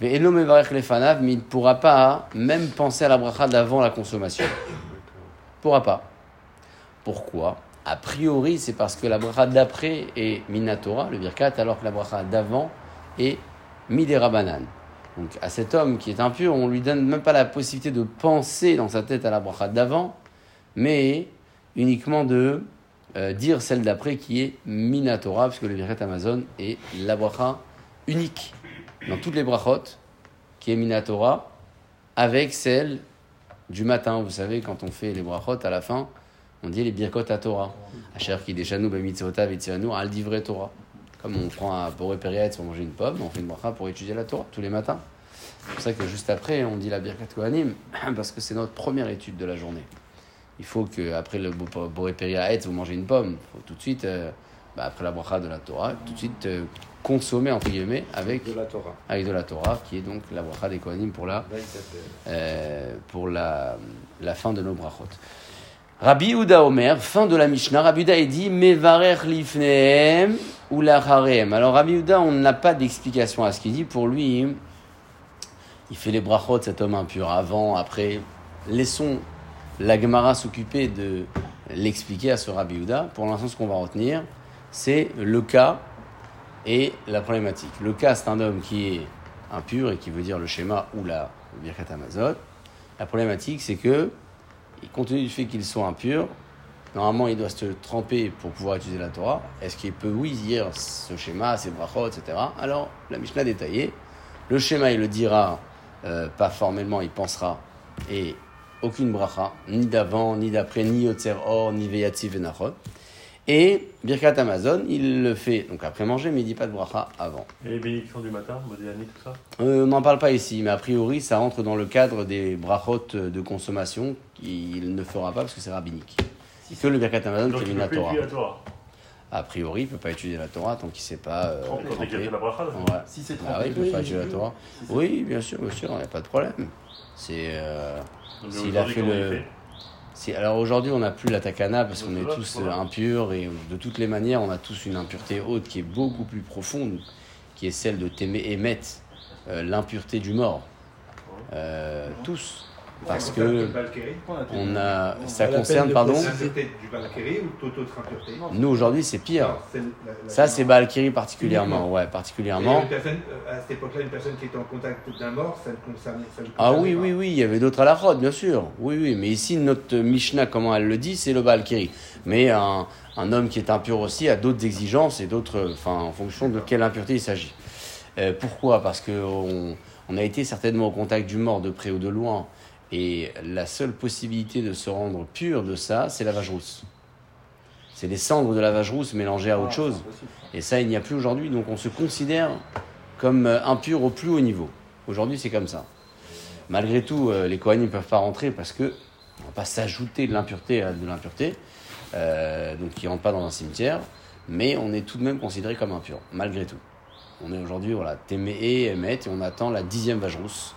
Mevarech 0.00 0.70
le 0.72 0.82
fanav, 0.82 1.22
mais 1.22 1.34
il 1.34 1.38
ne 1.38 1.42
pourra 1.42 1.76
pas 1.76 2.28
même 2.34 2.68
penser 2.68 3.04
à 3.04 3.08
la 3.08 3.18
bracha 3.18 3.46
d'avant 3.46 3.80
la 3.80 3.90
consommation. 3.90 4.44
Pourra 5.60 5.82
pas. 5.82 6.02
Pourquoi? 7.04 7.56
A 7.84 7.96
priori, 7.96 8.58
c'est 8.58 8.72
parce 8.72 8.96
que 8.96 9.06
la 9.06 9.18
bracha 9.18 9.46
d'après 9.46 10.06
est 10.16 10.42
Minatora, 10.48 11.08
le 11.10 11.18
Birkat, 11.18 11.52
alors 11.58 11.78
que 11.78 11.84
la 11.84 11.90
bracha 11.92 12.24
d'avant 12.24 12.70
est 13.18 13.38
Midera 13.88 14.28
Banan. 14.28 14.62
Donc 15.16 15.38
à 15.42 15.48
cet 15.48 15.74
homme 15.74 15.98
qui 15.98 16.10
est 16.10 16.20
impur, 16.20 16.54
on 16.54 16.68
lui 16.68 16.80
donne 16.80 17.06
même 17.06 17.22
pas 17.22 17.32
la 17.32 17.44
possibilité 17.44 17.90
de 17.90 18.02
penser 18.02 18.76
dans 18.76 18.88
sa 18.88 19.02
tête 19.02 19.24
à 19.24 19.30
la 19.30 19.40
bracha 19.40 19.68
d'avant, 19.68 20.16
mais 20.76 21.28
uniquement 21.76 22.24
de 22.24 22.62
euh, 23.16 23.32
dire 23.32 23.60
celle 23.60 23.82
d'après 23.82 24.16
qui 24.16 24.40
est 24.40 24.54
Minatora, 24.66 25.48
puisque 25.48 25.62
le 25.62 25.74
Birkat 25.74 26.04
Amazon 26.04 26.44
est 26.58 26.78
la 27.00 27.16
bracha 27.16 27.58
unique 28.06 28.54
dans 29.08 29.16
toutes 29.16 29.34
les 29.34 29.44
brachot, 29.44 29.82
qui 30.60 30.72
est 30.72 30.76
Minatora, 30.76 31.50
avec 32.16 32.54
celle 32.54 33.00
du 33.68 33.84
matin. 33.84 34.22
Vous 34.22 34.30
savez, 34.30 34.60
quand 34.60 34.82
on 34.82 34.90
fait 34.90 35.12
les 35.12 35.22
brachot 35.22 35.58
à 35.64 35.70
la 35.70 35.80
fin, 35.80 36.08
on 36.62 36.68
dit 36.68 36.84
les 36.84 36.92
birkot 36.92 37.24
à 37.30 37.38
Torah. 37.38 37.74
Asher 38.14 38.36
qui 38.44 38.54
déchanou 38.54 38.90
Torah. 40.44 40.70
Comme 41.22 41.36
on 41.36 41.48
prend 41.48 41.74
un 41.74 41.90
boré 41.90 42.16
période 42.16 42.54
pour 42.56 42.64
manger 42.64 42.82
une 42.82 42.90
pomme, 42.90 43.20
on 43.22 43.28
fait 43.28 43.40
une 43.40 43.46
bracha 43.46 43.72
pour 43.72 43.88
étudier 43.88 44.14
la 44.14 44.24
Torah 44.24 44.46
tous 44.50 44.60
les 44.60 44.70
matins. 44.70 44.98
C'est 45.66 45.72
pour 45.74 45.80
ça 45.82 45.92
que 45.92 46.06
juste 46.06 46.30
après, 46.30 46.64
on 46.64 46.76
dit 46.76 46.88
la 46.88 47.00
birkat 47.00 47.26
kohanim, 47.34 47.74
parce 48.16 48.32
que 48.32 48.40
c'est 48.40 48.54
notre 48.54 48.72
première 48.72 49.08
étude 49.08 49.36
de 49.36 49.44
la 49.44 49.56
journée. 49.56 49.84
Il 50.58 50.64
faut 50.64 50.84
que 50.84 51.12
après 51.12 51.38
le 51.38 51.50
boré 51.50 52.12
période, 52.12 52.60
vous 52.64 52.72
mangez 52.72 52.94
une 52.94 53.04
pomme. 53.04 53.36
Il 53.38 53.52
faut 53.52 53.64
tout 53.66 53.74
de 53.74 53.80
suite, 53.80 54.04
euh, 54.04 54.30
bah, 54.76 54.84
après 54.86 55.04
la 55.04 55.10
bracha 55.10 55.40
de 55.40 55.48
la 55.48 55.58
Torah, 55.58 55.92
tout 56.06 56.12
de 56.12 56.18
suite 56.18 56.46
euh, 56.46 56.64
consommer 57.02 57.50
entre 57.50 57.68
guillemets 57.70 58.04
avec 58.14 58.44
De 58.44 58.54
la 58.54 58.64
Torah. 58.64 58.94
avec 59.08 59.26
de 59.26 59.32
la 59.32 59.42
Torah, 59.42 59.80
qui 59.88 59.98
est 59.98 60.02
donc 60.02 60.22
la 60.32 60.42
bracha 60.42 60.68
des 60.68 60.78
kohanim 60.78 61.12
pour 61.12 61.26
la 61.26 61.44
euh, 62.28 62.94
pour 63.08 63.28
la, 63.28 63.76
la 64.20 64.34
fin 64.34 64.52
de 64.52 64.62
nos 64.62 64.74
brachot. 64.74 65.04
Rabbi 66.00 66.28
Yehuda 66.28 66.64
Omer, 66.64 66.98
fin 66.98 67.26
de 67.26 67.36
la 67.36 67.46
Mishnah, 67.46 67.82
Rabbi 67.82 68.02
il 68.02 68.28
dit 68.28 68.48
Mevarer 68.48 69.18
lifneem 69.26 70.36
ou 70.70 70.80
la. 70.80 70.96
Alors 70.98 71.74
Rabbi 71.74 71.92
Yehuda, 71.92 72.20
on 72.20 72.32
n'a 72.32 72.52
pas 72.52 72.74
d'explication 72.74 73.44
à 73.44 73.52
ce 73.52 73.60
qu'il 73.60 73.72
dit. 73.72 73.84
Pour 73.84 74.08
lui, 74.08 74.46
il 75.90 75.96
fait 75.96 76.10
les 76.10 76.20
brachot 76.20 76.60
cet 76.62 76.80
homme 76.80 76.94
impur 76.94 77.30
avant, 77.30 77.76
après. 77.76 78.20
Laissons 78.68 79.18
la 79.78 80.00
Gemara 80.00 80.34
s'occuper 80.34 80.88
de 80.88 81.24
l'expliquer 81.74 82.32
à 82.32 82.36
ce 82.36 82.50
Rabbi 82.50 82.76
Yehuda. 82.76 83.10
Pour 83.14 83.26
l'instant, 83.26 83.48
ce 83.48 83.56
qu'on 83.56 83.66
va 83.66 83.76
retenir, 83.76 84.22
c'est 84.70 85.10
le 85.18 85.40
cas 85.40 85.80
et 86.66 86.92
la 87.06 87.20
problématique. 87.20 87.72
Le 87.80 87.92
cas, 87.92 88.14
c'est 88.14 88.28
un 88.28 88.38
homme 88.40 88.60
qui 88.60 88.96
est 88.96 89.06
impur 89.52 89.90
et 89.90 89.96
qui 89.96 90.10
veut 90.10 90.22
dire 90.22 90.38
le 90.38 90.46
schéma 90.46 90.86
ou 90.94 91.04
la 91.04 91.30
Birkat 91.62 91.92
Amazon. 91.92 92.34
La 92.98 93.06
problématique, 93.06 93.60
c'est 93.60 93.76
que, 93.76 94.10
compte 94.92 95.08
tenu 95.08 95.22
du 95.22 95.30
fait 95.30 95.46
qu'il 95.46 95.64
soit 95.64 95.86
impur, 95.86 96.28
normalement, 96.94 97.28
il 97.28 97.36
doit 97.36 97.48
se 97.48 97.66
tremper 97.66 98.30
pour 98.40 98.50
pouvoir 98.50 98.76
utiliser 98.76 98.98
la 98.98 99.08
Torah. 99.08 99.42
Est-ce 99.62 99.76
qu'il 99.76 99.92
peut, 99.92 100.12
oui, 100.12 100.32
dire 100.32 100.68
ce 100.74 101.16
schéma, 101.16 101.56
ses 101.56 101.70
brachot, 101.70 102.08
etc. 102.08 102.36
Alors, 102.58 102.88
la 103.10 103.18
Mishnah 103.18 103.44
détaillée, 103.44 103.92
le 104.48 104.58
schéma, 104.58 104.90
il 104.92 105.00
le 105.00 105.08
dira, 105.08 105.60
euh, 106.04 106.28
pas 106.36 106.50
formellement, 106.50 107.00
il 107.00 107.10
pensera, 107.10 107.60
et 108.10 108.34
aucune 108.82 109.12
bracha, 109.12 109.52
ni 109.68 109.86
d'avant, 109.86 110.36
ni 110.36 110.50
d'après, 110.50 110.84
ni 110.84 111.04
Yotzer 111.04 111.36
Or, 111.46 111.72
ni 111.72 111.86
Veyatzi 111.88 112.28
Venachot. 112.28 112.74
Et 113.46 113.88
Birkat 114.04 114.34
Amazon, 114.38 114.84
il 114.88 115.22
le 115.22 115.34
fait 115.34 115.66
donc 115.68 115.82
après 115.82 116.04
manger, 116.04 116.30
mais 116.30 116.40
il 116.40 116.44
dit 116.44 116.54
pas 116.54 116.66
de 116.66 116.72
bracha 116.72 117.08
avant. 117.18 117.46
Et 117.64 117.70
les 117.70 117.78
bénédictions 117.78 118.20
du 118.20 118.30
matin, 118.30 118.60
Modiani, 118.68 119.04
tout 119.06 119.22
ça? 119.24 119.32
Euh, 119.60 119.84
on 119.84 119.86
n'en 119.88 120.02
parle 120.02 120.18
pas 120.18 120.30
ici, 120.30 120.62
mais 120.62 120.70
a 120.70 120.76
priori, 120.76 121.20
ça 121.20 121.38
rentre 121.38 121.62
dans 121.62 121.74
le 121.74 121.86
cadre 121.86 122.24
des 122.24 122.56
brachot 122.56 123.06
de 123.14 123.40
consommation 123.40 124.14
qu'il 124.34 124.94
ne 124.94 125.02
fera 125.02 125.32
pas 125.32 125.40
parce 125.40 125.54
que 125.54 125.60
c'est 125.60 125.72
rabbinique. 125.72 126.16
Que 126.80 126.88
le 126.88 126.98
Birkat 126.98 127.26
Amazon 127.28 127.48
Donc 127.48 127.64
qui 127.64 127.74
la 127.74 127.88
Torah. 127.88 128.14
A 129.32 129.42
priori, 129.44 129.82
il 129.82 129.86
peut 129.88 129.96
pas 129.96 130.10
étudier 130.10 130.36
la 130.36 130.48
Torah 130.48 130.74
tant 130.74 130.88
qu'il 130.88 131.02
ne 131.02 131.06
sait 131.06 131.16
pas 131.16 131.46
euh, 131.46 131.62
la 132.30 132.38
bracha. 132.38 132.64
Ouais. 132.64 133.00
Si 133.06 133.22
c'est 133.22 133.38
Ah 133.46 133.58
oui, 133.60 133.66
il 133.68 133.74
peut 133.74 133.80
trempé, 133.82 133.90
pas 133.92 133.96
oui, 133.98 134.02
étudier 134.02 134.18
la 134.18 134.24
oui. 134.24 134.30
Torah. 134.30 134.54
Si 134.86 134.92
Oui, 134.92 135.24
bien 135.26 135.40
sûr, 135.40 135.60
bien 135.60 135.70
sûr, 135.70 135.88
il 135.92 135.96
n'y 135.98 136.02
a 136.02 136.06
pas 136.08 136.20
de 136.20 136.26
problème. 136.26 136.52
C'est. 137.14 137.50
euh, 137.52 138.00
S'il 138.50 138.76
a 138.76 138.84
fait 138.86 139.02
le- 139.02 139.42
fait? 140.16 140.34
Alors 140.34 140.58
aujourd'hui, 140.58 140.90
on 140.90 140.98
n'a 140.98 141.12
plus 141.12 141.30
la 141.30 141.40
takana 141.40 141.84
parce 141.84 142.02
qu'on 142.02 142.16
est 142.16 142.34
tous 142.34 142.56
voilà. 142.56 142.76
euh, 142.76 142.80
impurs 142.80 143.32
et 143.32 143.48
de 143.70 143.76
toutes 143.76 143.98
les 143.98 144.06
manières, 144.08 144.42
on 144.42 144.50
a 144.50 144.58
tous 144.58 144.84
une 144.86 144.96
impureté 144.96 145.40
haute 145.40 145.62
qui 145.68 145.78
est 145.78 145.82
beaucoup 145.84 146.24
plus 146.24 146.40
profonde, 146.40 146.98
qui 147.54 147.66
est 147.68 147.70
celle 147.70 147.98
de 147.98 148.08
t'aimer 148.08 148.42
émettre 148.46 148.88
euh, 149.48 149.62
l'impureté 149.62 150.18
du 150.18 150.32
mort. 150.34 150.62
Euh, 151.52 152.10
tous. 152.24 152.66
Parce 153.06 153.30
que 153.30 153.68
on 154.52 154.76
a. 154.76 155.16
Ça 155.26 155.46
concerne, 155.46 155.90
pardon 155.90 156.14
Valkyrie 156.92 157.40
Nous 158.52 158.68
aujourd'hui, 158.68 159.02
c'est 159.02 159.18
pire. 159.18 159.56
Ça, 160.26 160.46
c'est 160.46 160.64
Balkiri 160.64 161.10
particulièrement. 161.10 161.90
Ouais, 161.90 162.06
particulièrement. 162.06 162.84
euh, 162.92 163.50
à 163.50 163.60
cette 163.60 163.70
époque-là, 163.72 164.02
une 164.02 164.08
personne 164.08 164.36
qui 164.38 164.46
était 164.46 164.58
en 164.58 164.64
contact 164.64 165.08
d'un 165.18 165.30
mort, 165.30 165.58
ça 165.64 165.70
ne 165.70 165.92
concernait 165.92 166.24
Ah 166.58 166.72
oui, 166.72 166.94
oui, 166.94 167.12
oui, 167.12 167.28
il 167.28 167.38
y 167.38 167.42
avait 167.42 167.58
d'autres 167.58 167.80
à 167.80 167.84
la 167.84 167.94
rôde, 167.94 168.20
bien 168.20 168.30
sûr. 168.30 168.64
Oui, 168.78 168.98
oui, 169.00 169.14
mais 169.14 169.28
ici, 169.28 169.56
notre 169.56 169.96
Mishnah, 169.96 170.46
comment 170.46 170.74
elle 170.74 170.86
le 170.86 170.98
dit, 170.98 171.16
c'est 171.16 171.32
le 171.32 171.42
Balkiri. 171.42 171.90
Mais 172.26 172.50
un, 172.50 172.86
un 173.16 173.32
homme 173.32 173.48
qui 173.48 173.58
est 173.58 173.70
impur 173.70 174.00
aussi 174.00 174.28
a 174.28 174.36
d'autres 174.36 174.64
exigences 174.64 175.20
et 175.20 175.26
d'autres. 175.26 175.70
Enfin, 175.72 175.92
en 176.02 176.12
fonction 176.12 176.48
de 176.48 176.60
quelle 176.60 176.82
impureté 176.82 177.14
il 177.14 177.20
s'agit. 177.20 177.54
Euh, 178.18 178.32
pourquoi? 178.38 178.82
Parce 178.82 179.00
qu'on 179.00 179.76
on 180.08 180.16
a 180.16 180.22
été 180.22 180.44
certainement 180.44 180.88
au 180.88 180.90
contact 180.90 181.28
du 181.28 181.36
mort 181.36 181.60
de 181.60 181.70
près 181.70 181.90
ou 181.90 181.98
de 181.98 182.08
loin. 182.08 182.46
Et 182.92 183.32
la 183.44 183.66
seule 183.66 183.92
possibilité 183.92 184.62
de 184.62 184.72
se 184.72 184.90
rendre 184.90 185.24
pur 185.32 185.62
de 185.62 185.76
ça, 185.76 186.08
c'est 186.08 186.24
la 186.24 186.32
vache 186.32 186.50
rousse. 186.50 186.82
C'est 187.94 188.08
les 188.08 188.16
cendres 188.16 188.54
de 188.54 188.60
la 188.60 188.70
vache 188.70 188.90
rousse 188.90 189.14
mélangées 189.14 189.50
à 189.50 189.60
autre 189.60 189.72
chose. 189.72 190.02
Et 190.54 190.60
ça, 190.60 190.80
il 190.80 190.88
n'y 190.88 190.96
a 190.96 191.00
plus 191.00 191.14
aujourd'hui. 191.14 191.50
Donc 191.50 191.68
on 191.68 191.76
se 191.76 191.88
considère 191.88 192.50
comme 193.18 193.46
euh, 193.46 193.62
impur 193.64 194.02
au 194.02 194.10
plus 194.10 194.28
haut 194.28 194.40
niveau. 194.40 194.68
Aujourd'hui, 195.06 195.38
c'est 195.38 195.50
comme 195.50 195.68
ça. 195.68 195.84
Malgré 196.68 197.04
tout, 197.04 197.30
euh, 197.30 197.46
les 197.46 197.58
Kohanim 197.58 197.84
ne 197.84 197.90
peuvent 197.90 198.06
pas 198.06 198.18
rentrer 198.18 198.50
parce 198.50 198.72
que 198.72 198.94
on 199.40 199.46
va 199.46 199.52
pas 199.52 199.64
s'ajouter 199.64 200.26
de 200.26 200.32
l'impureté 200.32 200.82
à 200.82 200.92
de 200.92 201.06
l'impureté. 201.06 201.54
Euh, 202.14 202.74
donc 202.76 203.02
ils 203.02 203.06
ne 203.06 203.10
rentrent 203.10 203.22
pas 203.22 203.32
dans 203.32 203.44
un 203.44 203.50
cimetière. 203.50 204.00
Mais 204.48 204.76
on 204.76 204.92
est 204.92 205.02
tout 205.02 205.18
de 205.18 205.22
même 205.22 205.38
considéré 205.38 205.76
comme 205.76 205.92
impur, 205.92 206.18
malgré 206.32 206.64
tout. 206.66 206.78
On 207.44 207.52
est 207.52 207.58
aujourd'hui, 207.58 207.92
voilà, 207.92 208.16
Témé 208.16 208.52
et 208.52 208.86
Emet, 208.86 209.14
et 209.14 209.28
on 209.28 209.40
attend 209.40 209.70
la 209.70 209.82
dixième 209.82 210.18
vache 210.18 210.36
rousse, 210.36 210.74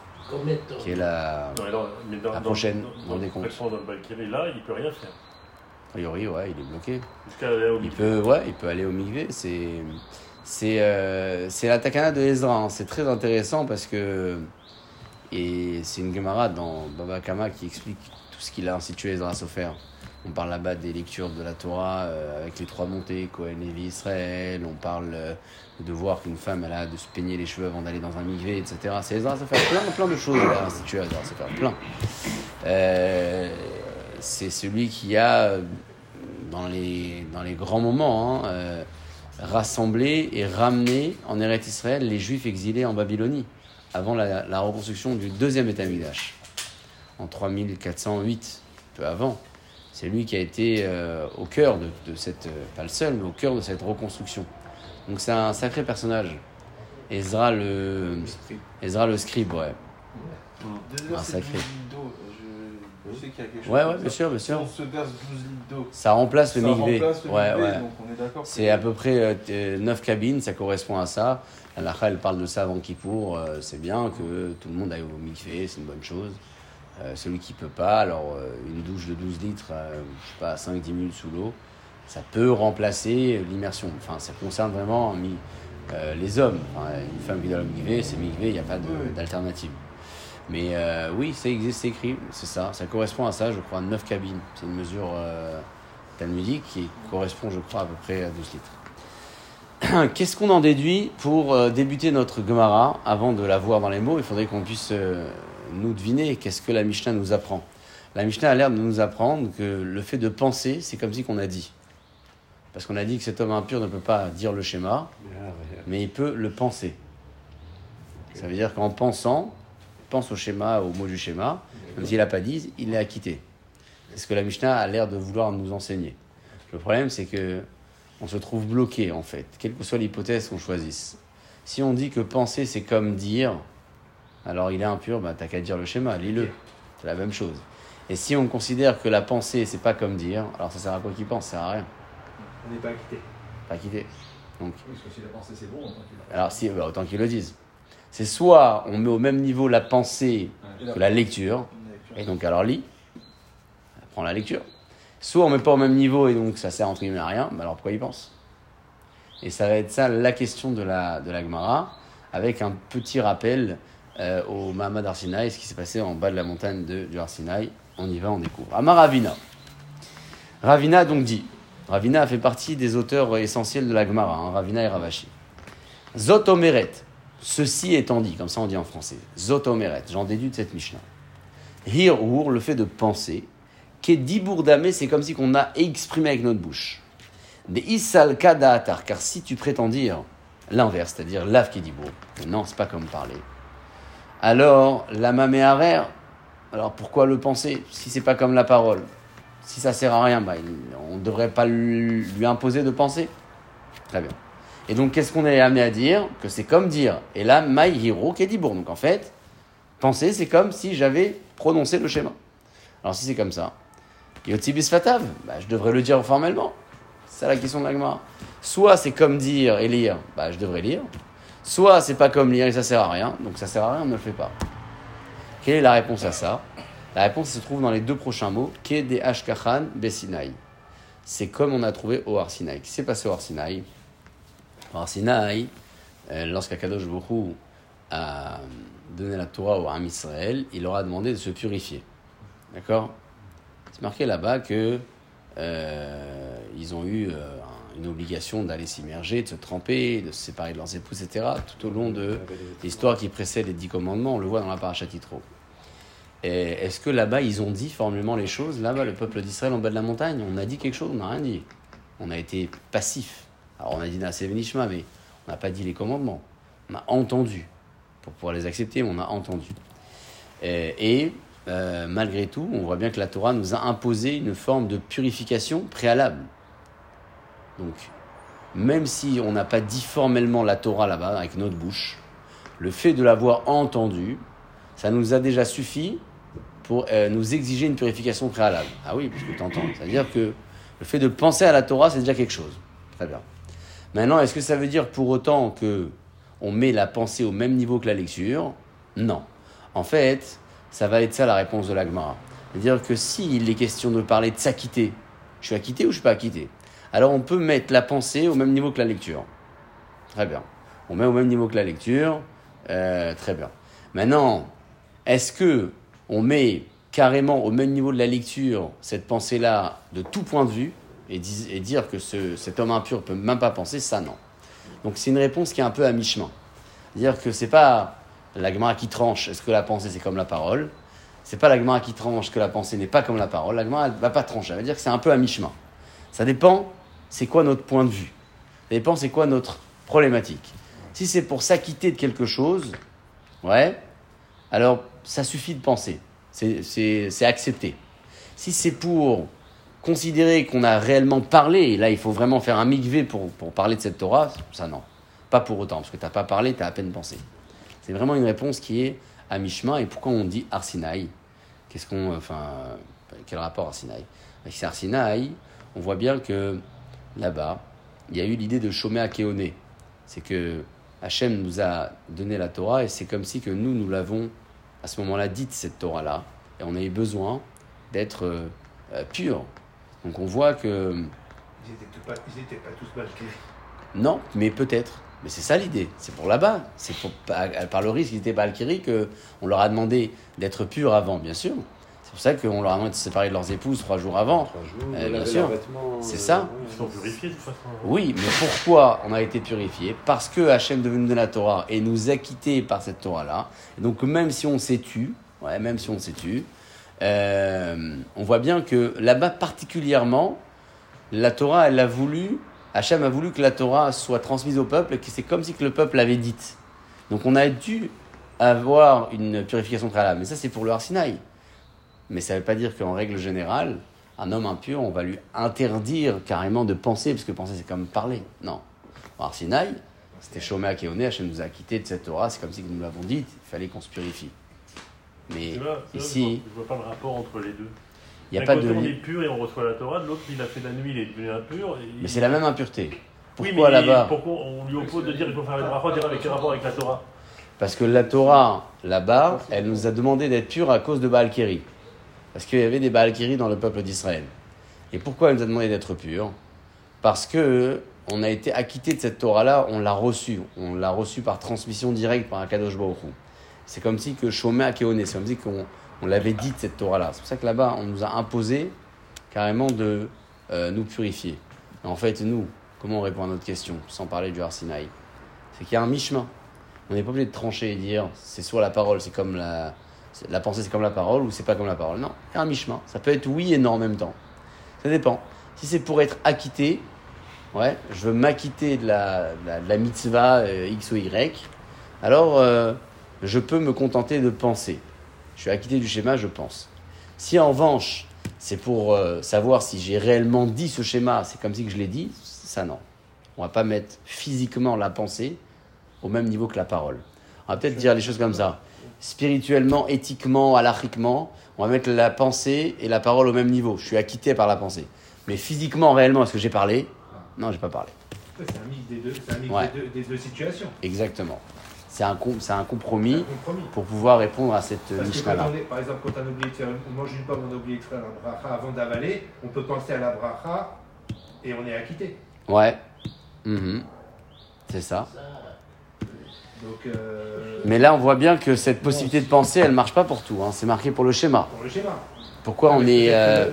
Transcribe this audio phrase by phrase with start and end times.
[0.79, 1.53] qui est la.
[1.57, 1.87] Non,
[2.21, 3.57] dans, prochaine, dans, dans dans comptes.
[3.59, 5.09] dans le Valkyrie, là, il peut rien faire.
[5.09, 7.01] A priori, ouais, il est bloqué.
[7.43, 7.95] Au Il milieu.
[7.95, 9.27] peut, ouais, il peut aller au Mikvé.
[9.29, 9.69] C'est,
[10.43, 12.55] c'est, euh, c'est la takana de Ezra.
[12.55, 12.69] hein.
[12.69, 14.39] C'est très intéressant parce que
[15.31, 17.97] et c'est une Gemara dans Baba Kama qui explique
[18.31, 19.69] tout ce qu'il a institué Ezra Sofer.
[20.25, 23.83] On parle là-bas des lectures de la Torah euh, avec les trois montées, Cohen, Lévi,
[23.87, 24.61] Israël.
[24.65, 25.33] On parle euh,
[25.79, 28.21] de voir qu'une femme elle a de se peigner les cheveux avant d'aller dans un
[28.21, 28.95] mikvé, etc.
[29.01, 29.55] C'est Ezra Sofer.
[29.69, 31.45] Plein, plein de choses il a institué Ezra Sofer.
[31.55, 31.73] Plein.
[32.65, 33.55] Euh,
[34.19, 35.57] c'est celui qui a
[36.53, 38.83] dans les, dans les grands moments, hein, euh,
[39.39, 43.45] rassemblé et ramené en Eretz Israël les Juifs exilés en Babylonie,
[43.93, 45.83] avant la, reconstruction du deuxième État
[47.19, 48.62] en 3408,
[48.95, 49.39] peu avant.
[49.91, 53.31] C'est lui qui a été euh, au cœur de, cette, pas le seul, mais au
[53.31, 54.45] cœur de cette reconstruction.
[55.07, 56.38] Donc c'est un sacré personnage.
[57.12, 58.19] Ezra le,
[58.81, 59.74] Ezra le scribe, ouais.
[60.98, 61.51] D'ailleurs, Un c'est sacré.
[61.53, 62.13] 12 litres d'eau.
[63.05, 63.74] Je, je sais qu'il y a quelque chose.
[63.74, 64.62] Ouais, ouais, bien sûr, bien sûr.
[64.62, 65.88] on se verse 12 litres d'eau.
[65.91, 67.00] Ça remplace le ça mikvé.
[67.00, 67.79] remplace le Ouais, ouais.
[67.79, 68.48] Donc on est d'accord.
[68.48, 69.38] C'est à peu près
[69.79, 71.43] 9 cabines, ça correspond à ça.
[71.75, 73.36] La elle parle de ça avant Kippour.
[73.38, 76.31] euh, c'est bien que tout le monde aille au mikvé, c'est une bonne chose.
[77.01, 80.39] Euh, celui qui peut pas, alors euh, une douche de 12 litres, euh, je sais
[80.39, 81.51] pas, 5-10 minutes sous l'eau,
[82.07, 83.89] ça peut remplacer l'immersion.
[83.98, 85.36] Enfin, ça concerne vraiment mi-
[85.93, 86.60] euh, les hommes.
[86.75, 88.77] Enfin, une femme qui doit mikvé, c'est mikvé, il n'y a pas
[89.15, 89.72] d'alternative.
[90.50, 92.69] Mais euh, oui, ça existe, c'est écrit, c'est ça.
[92.74, 94.39] Ça correspond à ça, je crois, 9 cabines.
[94.55, 95.60] C'est une mesure euh,
[96.19, 100.10] talmudique qui correspond, je crois, à peu près à 12 litres.
[100.13, 104.00] Qu'est-ce qu'on en déduit pour euh, débuter notre Gemara Avant de la voir dans les
[104.00, 105.27] mots, il faudrait qu'on puisse euh,
[105.74, 107.63] nous deviner qu'est-ce que la Mishnah nous apprend.
[108.15, 111.24] La Mishnah a l'air de nous apprendre que le fait de penser, c'est comme si
[111.24, 111.72] qu'on a dit.
[112.74, 115.10] Parce qu'on a dit que cet homme impur ne peut pas dire le schéma,
[115.88, 116.96] mais il peut le penser.
[118.34, 119.53] Ça veut dire qu'en pensant,
[120.00, 121.63] il pense au schéma, au mot du schéma,
[121.96, 123.39] même s'il n'a pas dit, il est acquitté.
[124.12, 126.15] C'est ce que la Mishnah a l'air de vouloir nous enseigner.
[126.72, 127.62] Le problème, c'est que
[128.22, 131.18] on se trouve bloqué, en fait, quelle que soit l'hypothèse qu'on choisisse.
[131.65, 133.53] Si on dit que penser, c'est comme dire,
[134.46, 136.50] alors il est impur, bah, t'as qu'à dire le schéma, lis-le.
[137.01, 137.58] C'est la même chose.
[138.10, 141.00] Et si on considère que la pensée, c'est pas comme dire, alors ça sert à
[141.00, 141.46] quoi qu'il pense?
[141.46, 141.86] Ça sert à rien.
[142.67, 143.20] On n'est pas acquitté.
[143.67, 144.05] Pas quitter.
[144.60, 147.20] Donc, Parce que si la pensée c'est bon, autant qu'il alors si, bah, autant qu'ils
[147.20, 147.55] le disent.
[148.12, 151.65] C'est soit on met au même niveau la pensée que la lecture,
[152.15, 152.84] et donc alors lis,
[154.12, 154.62] prends la lecture.
[155.20, 157.50] Soit on met pas au même niveau et donc ça sert entre guillemets à rien,
[157.51, 158.32] bah alors pourquoi il pense?
[159.41, 161.98] Et ça va être ça la question de la, de la Gemara,
[162.32, 163.77] avec un petit rappel
[164.20, 167.20] euh, au Mahamad Arsinaï, ce qui s'est passé en bas de la montagne de, du
[167.20, 167.72] Arsinaï.
[167.98, 168.74] On y va, on découvre.
[168.75, 169.36] Amar Ravina.
[170.62, 171.46] Ravina donc dit,
[171.87, 175.27] Ravina fait partie des auteurs essentiels de la Gemara, hein, Ravina et Ravashi.
[176.17, 176.91] Zot omeret,
[177.41, 180.73] ceci étant dit, comme ça on dit en français, Zot omeret, j'en déduis de cette
[180.73, 180.99] Mishnah.
[181.87, 183.45] Hir ou le fait de penser,
[184.01, 187.01] qu'est dibourdamé, c'est comme si qu'on a exprimé avec notre bouche.
[187.67, 190.23] Des isal kadaatar, car si tu prétends dire
[190.71, 192.09] l'inverse, c'est-à-dire lave qui dibour,
[192.47, 193.35] non, c'est pas comme parler.
[194.41, 195.31] Alors, la
[196.73, 199.03] alors pourquoi le penser si c'est pas comme la parole?
[199.65, 200.53] Si ça sert à rien, bah,
[201.10, 203.29] on ne devrait pas lui, imposer de penser.
[204.10, 204.32] Très bien.
[204.89, 206.27] Et donc, qu'est-ce qu'on est amené à dire?
[206.41, 207.20] Que c'est comme dire.
[207.36, 208.75] Et là, my hero dibour.
[208.75, 209.32] Donc, en fait,
[210.00, 212.32] penser, c'est comme si j'avais prononcé le schéma.
[213.03, 213.74] Alors, si c'est comme ça,
[214.46, 216.74] Yotibis fatav, bah, je devrais le dire formellement.
[217.27, 218.20] C'est la question de l'agma.
[218.62, 221.01] Soit c'est comme dire et lire, bah, je devrais lire.
[221.63, 224.01] Soit c'est pas comme lire et ça sert à rien, donc ça sert à rien,
[224.03, 224.51] on ne le fait pas.
[225.63, 226.62] Quelle est la réponse à ça?
[227.15, 230.51] La réponse se trouve dans les deux prochains mots, Ke de Ashkachan Besinaï.
[231.24, 232.79] C'est comme on a trouvé au Arsinaï.
[232.79, 233.84] Qu'est-ce qui s'est passé au Arsinaï
[234.93, 235.67] Au Arsinaï,
[236.32, 237.55] euh, lorsqu'Akadosh Baruch
[238.10, 238.60] a
[239.15, 242.03] donné la Torah au Ham Israël, il leur a demandé de se purifier.
[242.74, 243.13] D'accord?
[243.91, 245.00] C'est marqué là-bas que
[245.58, 247.58] euh, ils ont eu euh,
[247.96, 251.46] une obligation d'aller s'immerger, de se tremper, de se séparer de leurs épouses, etc.
[251.77, 252.39] Tout au long de
[252.84, 255.43] l'histoire qui précède les dix commandements, on le voit dans la paracha Titro.
[256.43, 259.89] Est-ce que là-bas, ils ont dit formellement les choses Là-bas, le peuple d'Israël en bas
[259.89, 261.63] de la montagne, on a dit quelque chose, on n'a rien dit.
[262.19, 263.45] On a été passif.
[263.79, 265.05] Alors on a dit Naseh Venishma, mais
[265.47, 266.41] on n'a pas dit les commandements.
[266.89, 267.67] On a entendu.
[268.21, 269.69] Pour pouvoir les accepter, on a entendu.
[270.62, 271.33] Et,
[271.67, 274.97] euh, malgré tout, on voit bien que la Torah nous a imposé une forme de
[274.97, 276.43] purification préalable.
[277.79, 277.93] Donc,
[278.75, 282.17] même si on n'a pas dit formellement la Torah là-bas avec notre bouche,
[282.79, 284.38] le fait de l'avoir entendu,
[284.95, 286.19] ça nous a déjà suffi
[286.83, 288.87] pour euh, nous exiger une purification préalable.
[289.05, 289.81] Ah oui, puisque tu entends.
[289.97, 290.53] C'est-à-dire que
[290.99, 292.79] le fait de penser à la Torah, c'est déjà quelque chose.
[293.17, 293.39] Très bien.
[294.13, 296.09] Maintenant, est-ce que ça veut dire pour autant que
[296.61, 298.73] on met la pensée au même niveau que la lecture?
[299.17, 299.43] Non.
[299.95, 300.59] En fait,
[300.91, 302.37] ça va être ça la réponse de l'Agmara.
[302.71, 305.11] C'est-à-dire que s'il est question de parler de s'acquitter,
[305.61, 306.69] je suis acquitté ou je suis pas acquitté?
[307.11, 309.43] Alors on peut mettre la pensée au même niveau que la lecture.
[310.33, 310.63] Très bien.
[311.09, 312.41] On met au même niveau que la lecture.
[312.89, 313.69] Euh, très bien.
[314.13, 314.67] Maintenant,
[315.25, 315.91] est-ce que
[316.30, 320.72] on met carrément au même niveau de la lecture cette pensée-là de tout point de
[320.72, 320.94] vue
[321.30, 324.36] et, dire que ce- cet homme impur peut même pas penser Ça, non.
[325.03, 326.50] Donc c'est une réponse qui est un peu à mi-chemin.
[327.15, 328.15] Dire que c'est pas
[328.56, 330.89] la qui tranche, est-ce que la pensée c'est comme la parole?
[331.44, 333.75] C'est pas la qui tranche que la pensée n'est pas comme la parole.
[333.75, 335.72] La Gemara elle va pas trancher, elle va dire que c'est un peu à mi-chemin.
[336.32, 336.92] Ça dépend,
[337.30, 338.32] c'est quoi notre point de vue?
[338.89, 340.74] Ça dépend, c'est quoi notre problématique?
[341.13, 342.92] Si c'est pour s'acquitter de quelque chose,
[343.63, 344.00] ouais,
[344.72, 346.20] alors ça suffit de penser.
[346.51, 347.96] C'est- accepté.
[348.56, 349.48] Si c'est pour
[350.01, 353.72] considérer qu'on a réellement parlé, et là il faut vraiment faire un mikvé pour, pour
[353.72, 355.01] parler de cette Torah, ça non.
[355.50, 357.38] Pas pour autant, parce que tu n'as pas parlé, tu as à peine pensé.
[358.01, 359.98] C'est vraiment une réponse qui est à mi-chemin.
[359.98, 361.27] Et pourquoi on dit Arsinaï?
[361.89, 362.36] Qu'est-ce qu'on.
[362.36, 364.25] Enfin, euh, quel rapport Arsinaï?
[364.65, 365.51] Avec Arsinaï,
[365.96, 366.80] on voit bien que
[367.38, 367.82] là-bas,
[368.30, 369.74] il y a eu l'idée de chômer à Kéoné.
[370.25, 370.84] C'est que
[371.22, 374.50] Hachem nous a donné la Torah et c'est comme si que nous, nous l'avons
[375.03, 376.43] à ce moment-là dite, cette Torah-là.
[376.79, 377.62] Et on a eu besoin
[378.13, 378.67] d'être euh,
[379.13, 379.63] euh, purs.
[380.25, 381.24] Donc on voit que.
[381.86, 384.15] Ils étaient, tout pas, étaient tous.
[384.15, 385.22] Non, mais peut-être.
[385.43, 386.07] Mais c'est ça l'idée.
[386.17, 386.86] C'est pour là-bas.
[386.95, 387.13] C'est
[387.45, 391.53] par le risque qu'ils n'étaient pas Alkiri qu'on leur a demandé d'être purs avant, bien
[391.53, 391.74] sûr.
[392.35, 394.37] C'est pour ça qu'on leur a demandé de se séparer de leurs épouses trois jours
[394.37, 394.65] avant.
[394.65, 395.69] Trois jours, Euh, de bien sûr.
[396.19, 396.69] C'est euh, ça.
[396.89, 397.77] Ils sont purifiés de toute façon.
[398.05, 401.85] Oui, mais pourquoi on a été purifié Parce que Hachem devenu nous donner la Torah
[401.89, 403.69] et nous a quittés par cette Torah-là.
[403.99, 406.63] Donc même si on s'est tu, ouais, même si on s'est tu,
[407.21, 410.57] euh, on voit bien que là-bas particulièrement,
[411.31, 412.57] la Torah, elle a voulu,
[412.95, 415.73] Hachem a voulu que la Torah soit transmise au peuple et que c'est comme si
[415.73, 416.77] que le peuple l'avait dite.
[417.29, 418.09] Donc on a dû
[418.57, 420.39] avoir une purification préalable.
[420.39, 421.37] Mais ça c'est pour le Arsinaï.
[422.33, 423.97] Mais ça ne veut pas dire qu'en règle générale,
[424.39, 428.07] un homme impur, on va lui interdire carrément de penser, parce que penser c'est comme
[428.07, 428.41] parler.
[428.63, 428.81] Non.
[429.39, 429.89] Alors Sinaï,
[430.41, 433.21] c'était Shomé Akeone, Hachem nous a quittés de cette Torah, c'est comme si nous l'avons
[433.21, 434.49] dit, il fallait qu'on se purifie.
[435.53, 437.87] Mais vois, ici, je vois pas le rapport entre les deux.
[438.51, 438.93] il n'y a pas côté, de...
[438.93, 441.11] on est pur et on reçoit la Torah, de l'autre, il a fait la nuit,
[441.11, 441.97] il est devenu impur.
[442.01, 443.11] et il- Mais c'est la même impureté.
[443.59, 446.25] Oui, Pourquoi mais là-bas Pourquoi on lui oppose de dire qu'il faut faire les brachot,
[446.25, 447.21] avec quel rapport avec la Torah?
[447.77, 451.51] Parce que la Torah, là-bas, elle nous a demandé d'être pure à cause de Baal.
[452.53, 454.43] Parce qu'il y avait des Baal Kiri dans le peuple d'Israël.
[455.12, 456.51] Et pourquoi elle nous a demandé d'être pure?
[457.22, 460.62] Parce que on a été acquitté de cette Torah-là, on l'a reçue.
[460.77, 463.27] On l'a reçue par transmission directe par Akadosh Baruch Hu.
[463.86, 465.86] C'est comme si que Shomé Akeone, c'est comme si qu'on
[466.22, 467.31] on l'avait dit de cette Torah-là.
[467.33, 468.89] C'est pour ça que là-bas, on nous a imposé
[469.51, 470.29] carrément de
[470.72, 471.57] euh, nous purifier.
[472.03, 472.65] Mais en fait, nous,
[473.01, 475.07] comment on répond à notre question, sans parler du Arsinaï
[475.74, 476.48] C'est qu'il y a un mi-chemin.
[477.10, 479.93] On n'est pas obligé de trancher et dire c'est soit la parole, c'est comme la.
[480.49, 482.19] La pensée, c'est comme la parole ou c'est pas comme la parole.
[482.19, 483.01] Non, il y a un mi-chemin.
[483.05, 484.33] Ça peut être oui et non en même temps.
[485.03, 485.39] Ça dépend.
[485.75, 486.99] Si c'est pour être acquitté,
[487.73, 491.69] ouais, je veux m'acquitter de la, de la, de la mitzvah euh, X ou Y,
[492.21, 492.93] alors euh,
[493.41, 494.99] je peux me contenter de penser.
[495.55, 496.89] Je suis acquitté du schéma, je pense.
[497.37, 498.27] Si en revanche,
[498.59, 501.97] c'est pour euh, savoir si j'ai réellement dit ce schéma, c'est comme si que je
[501.97, 502.99] l'ai dit, ça non.
[503.57, 505.57] On va pas mettre physiquement la pensée
[506.23, 507.19] au même niveau que la parole.
[507.67, 508.79] On va peut-être dire les choses comme ça.
[509.24, 513.96] Spirituellement, éthiquement, halachiquement, on va mettre la pensée et la parole au même niveau.
[513.96, 515.08] Je suis acquitté par la pensée.
[515.48, 517.08] Mais physiquement, réellement, est-ce que j'ai parlé?
[517.58, 518.10] Non, j'ai pas parlé.
[518.58, 519.89] C'est un mix des deux, c'est un mix Ouais.
[519.94, 520.89] des, deux, des deux situations.
[521.01, 521.62] Exactement.
[522.10, 523.84] C'est un, com- c'est un C'est un compromis compromis.
[523.94, 525.70] pour pouvoir répondre à cette quand Mishnah-là.
[525.89, 528.03] par exemple, quand on, oublie de faire, on mange une pomme, on a oublié de
[528.03, 530.98] faire la bracha avant d'avaler, on peut penser à la bracha
[531.63, 532.36] et on est acquitté.
[532.68, 532.98] Ouais.
[533.63, 534.03] Mhm.
[534.92, 535.30] C'est ça.
[536.83, 540.23] Donc, euh, Mais là, on voit bien que cette possibilité de penser, elle marche pas
[540.23, 540.61] pour tout.
[540.63, 540.71] hein.
[540.71, 541.67] C'est marqué pour le schéma.
[541.73, 542.19] pour le schéma.
[542.63, 543.33] Pourquoi Non, on est.
[543.33, 543.65] euh,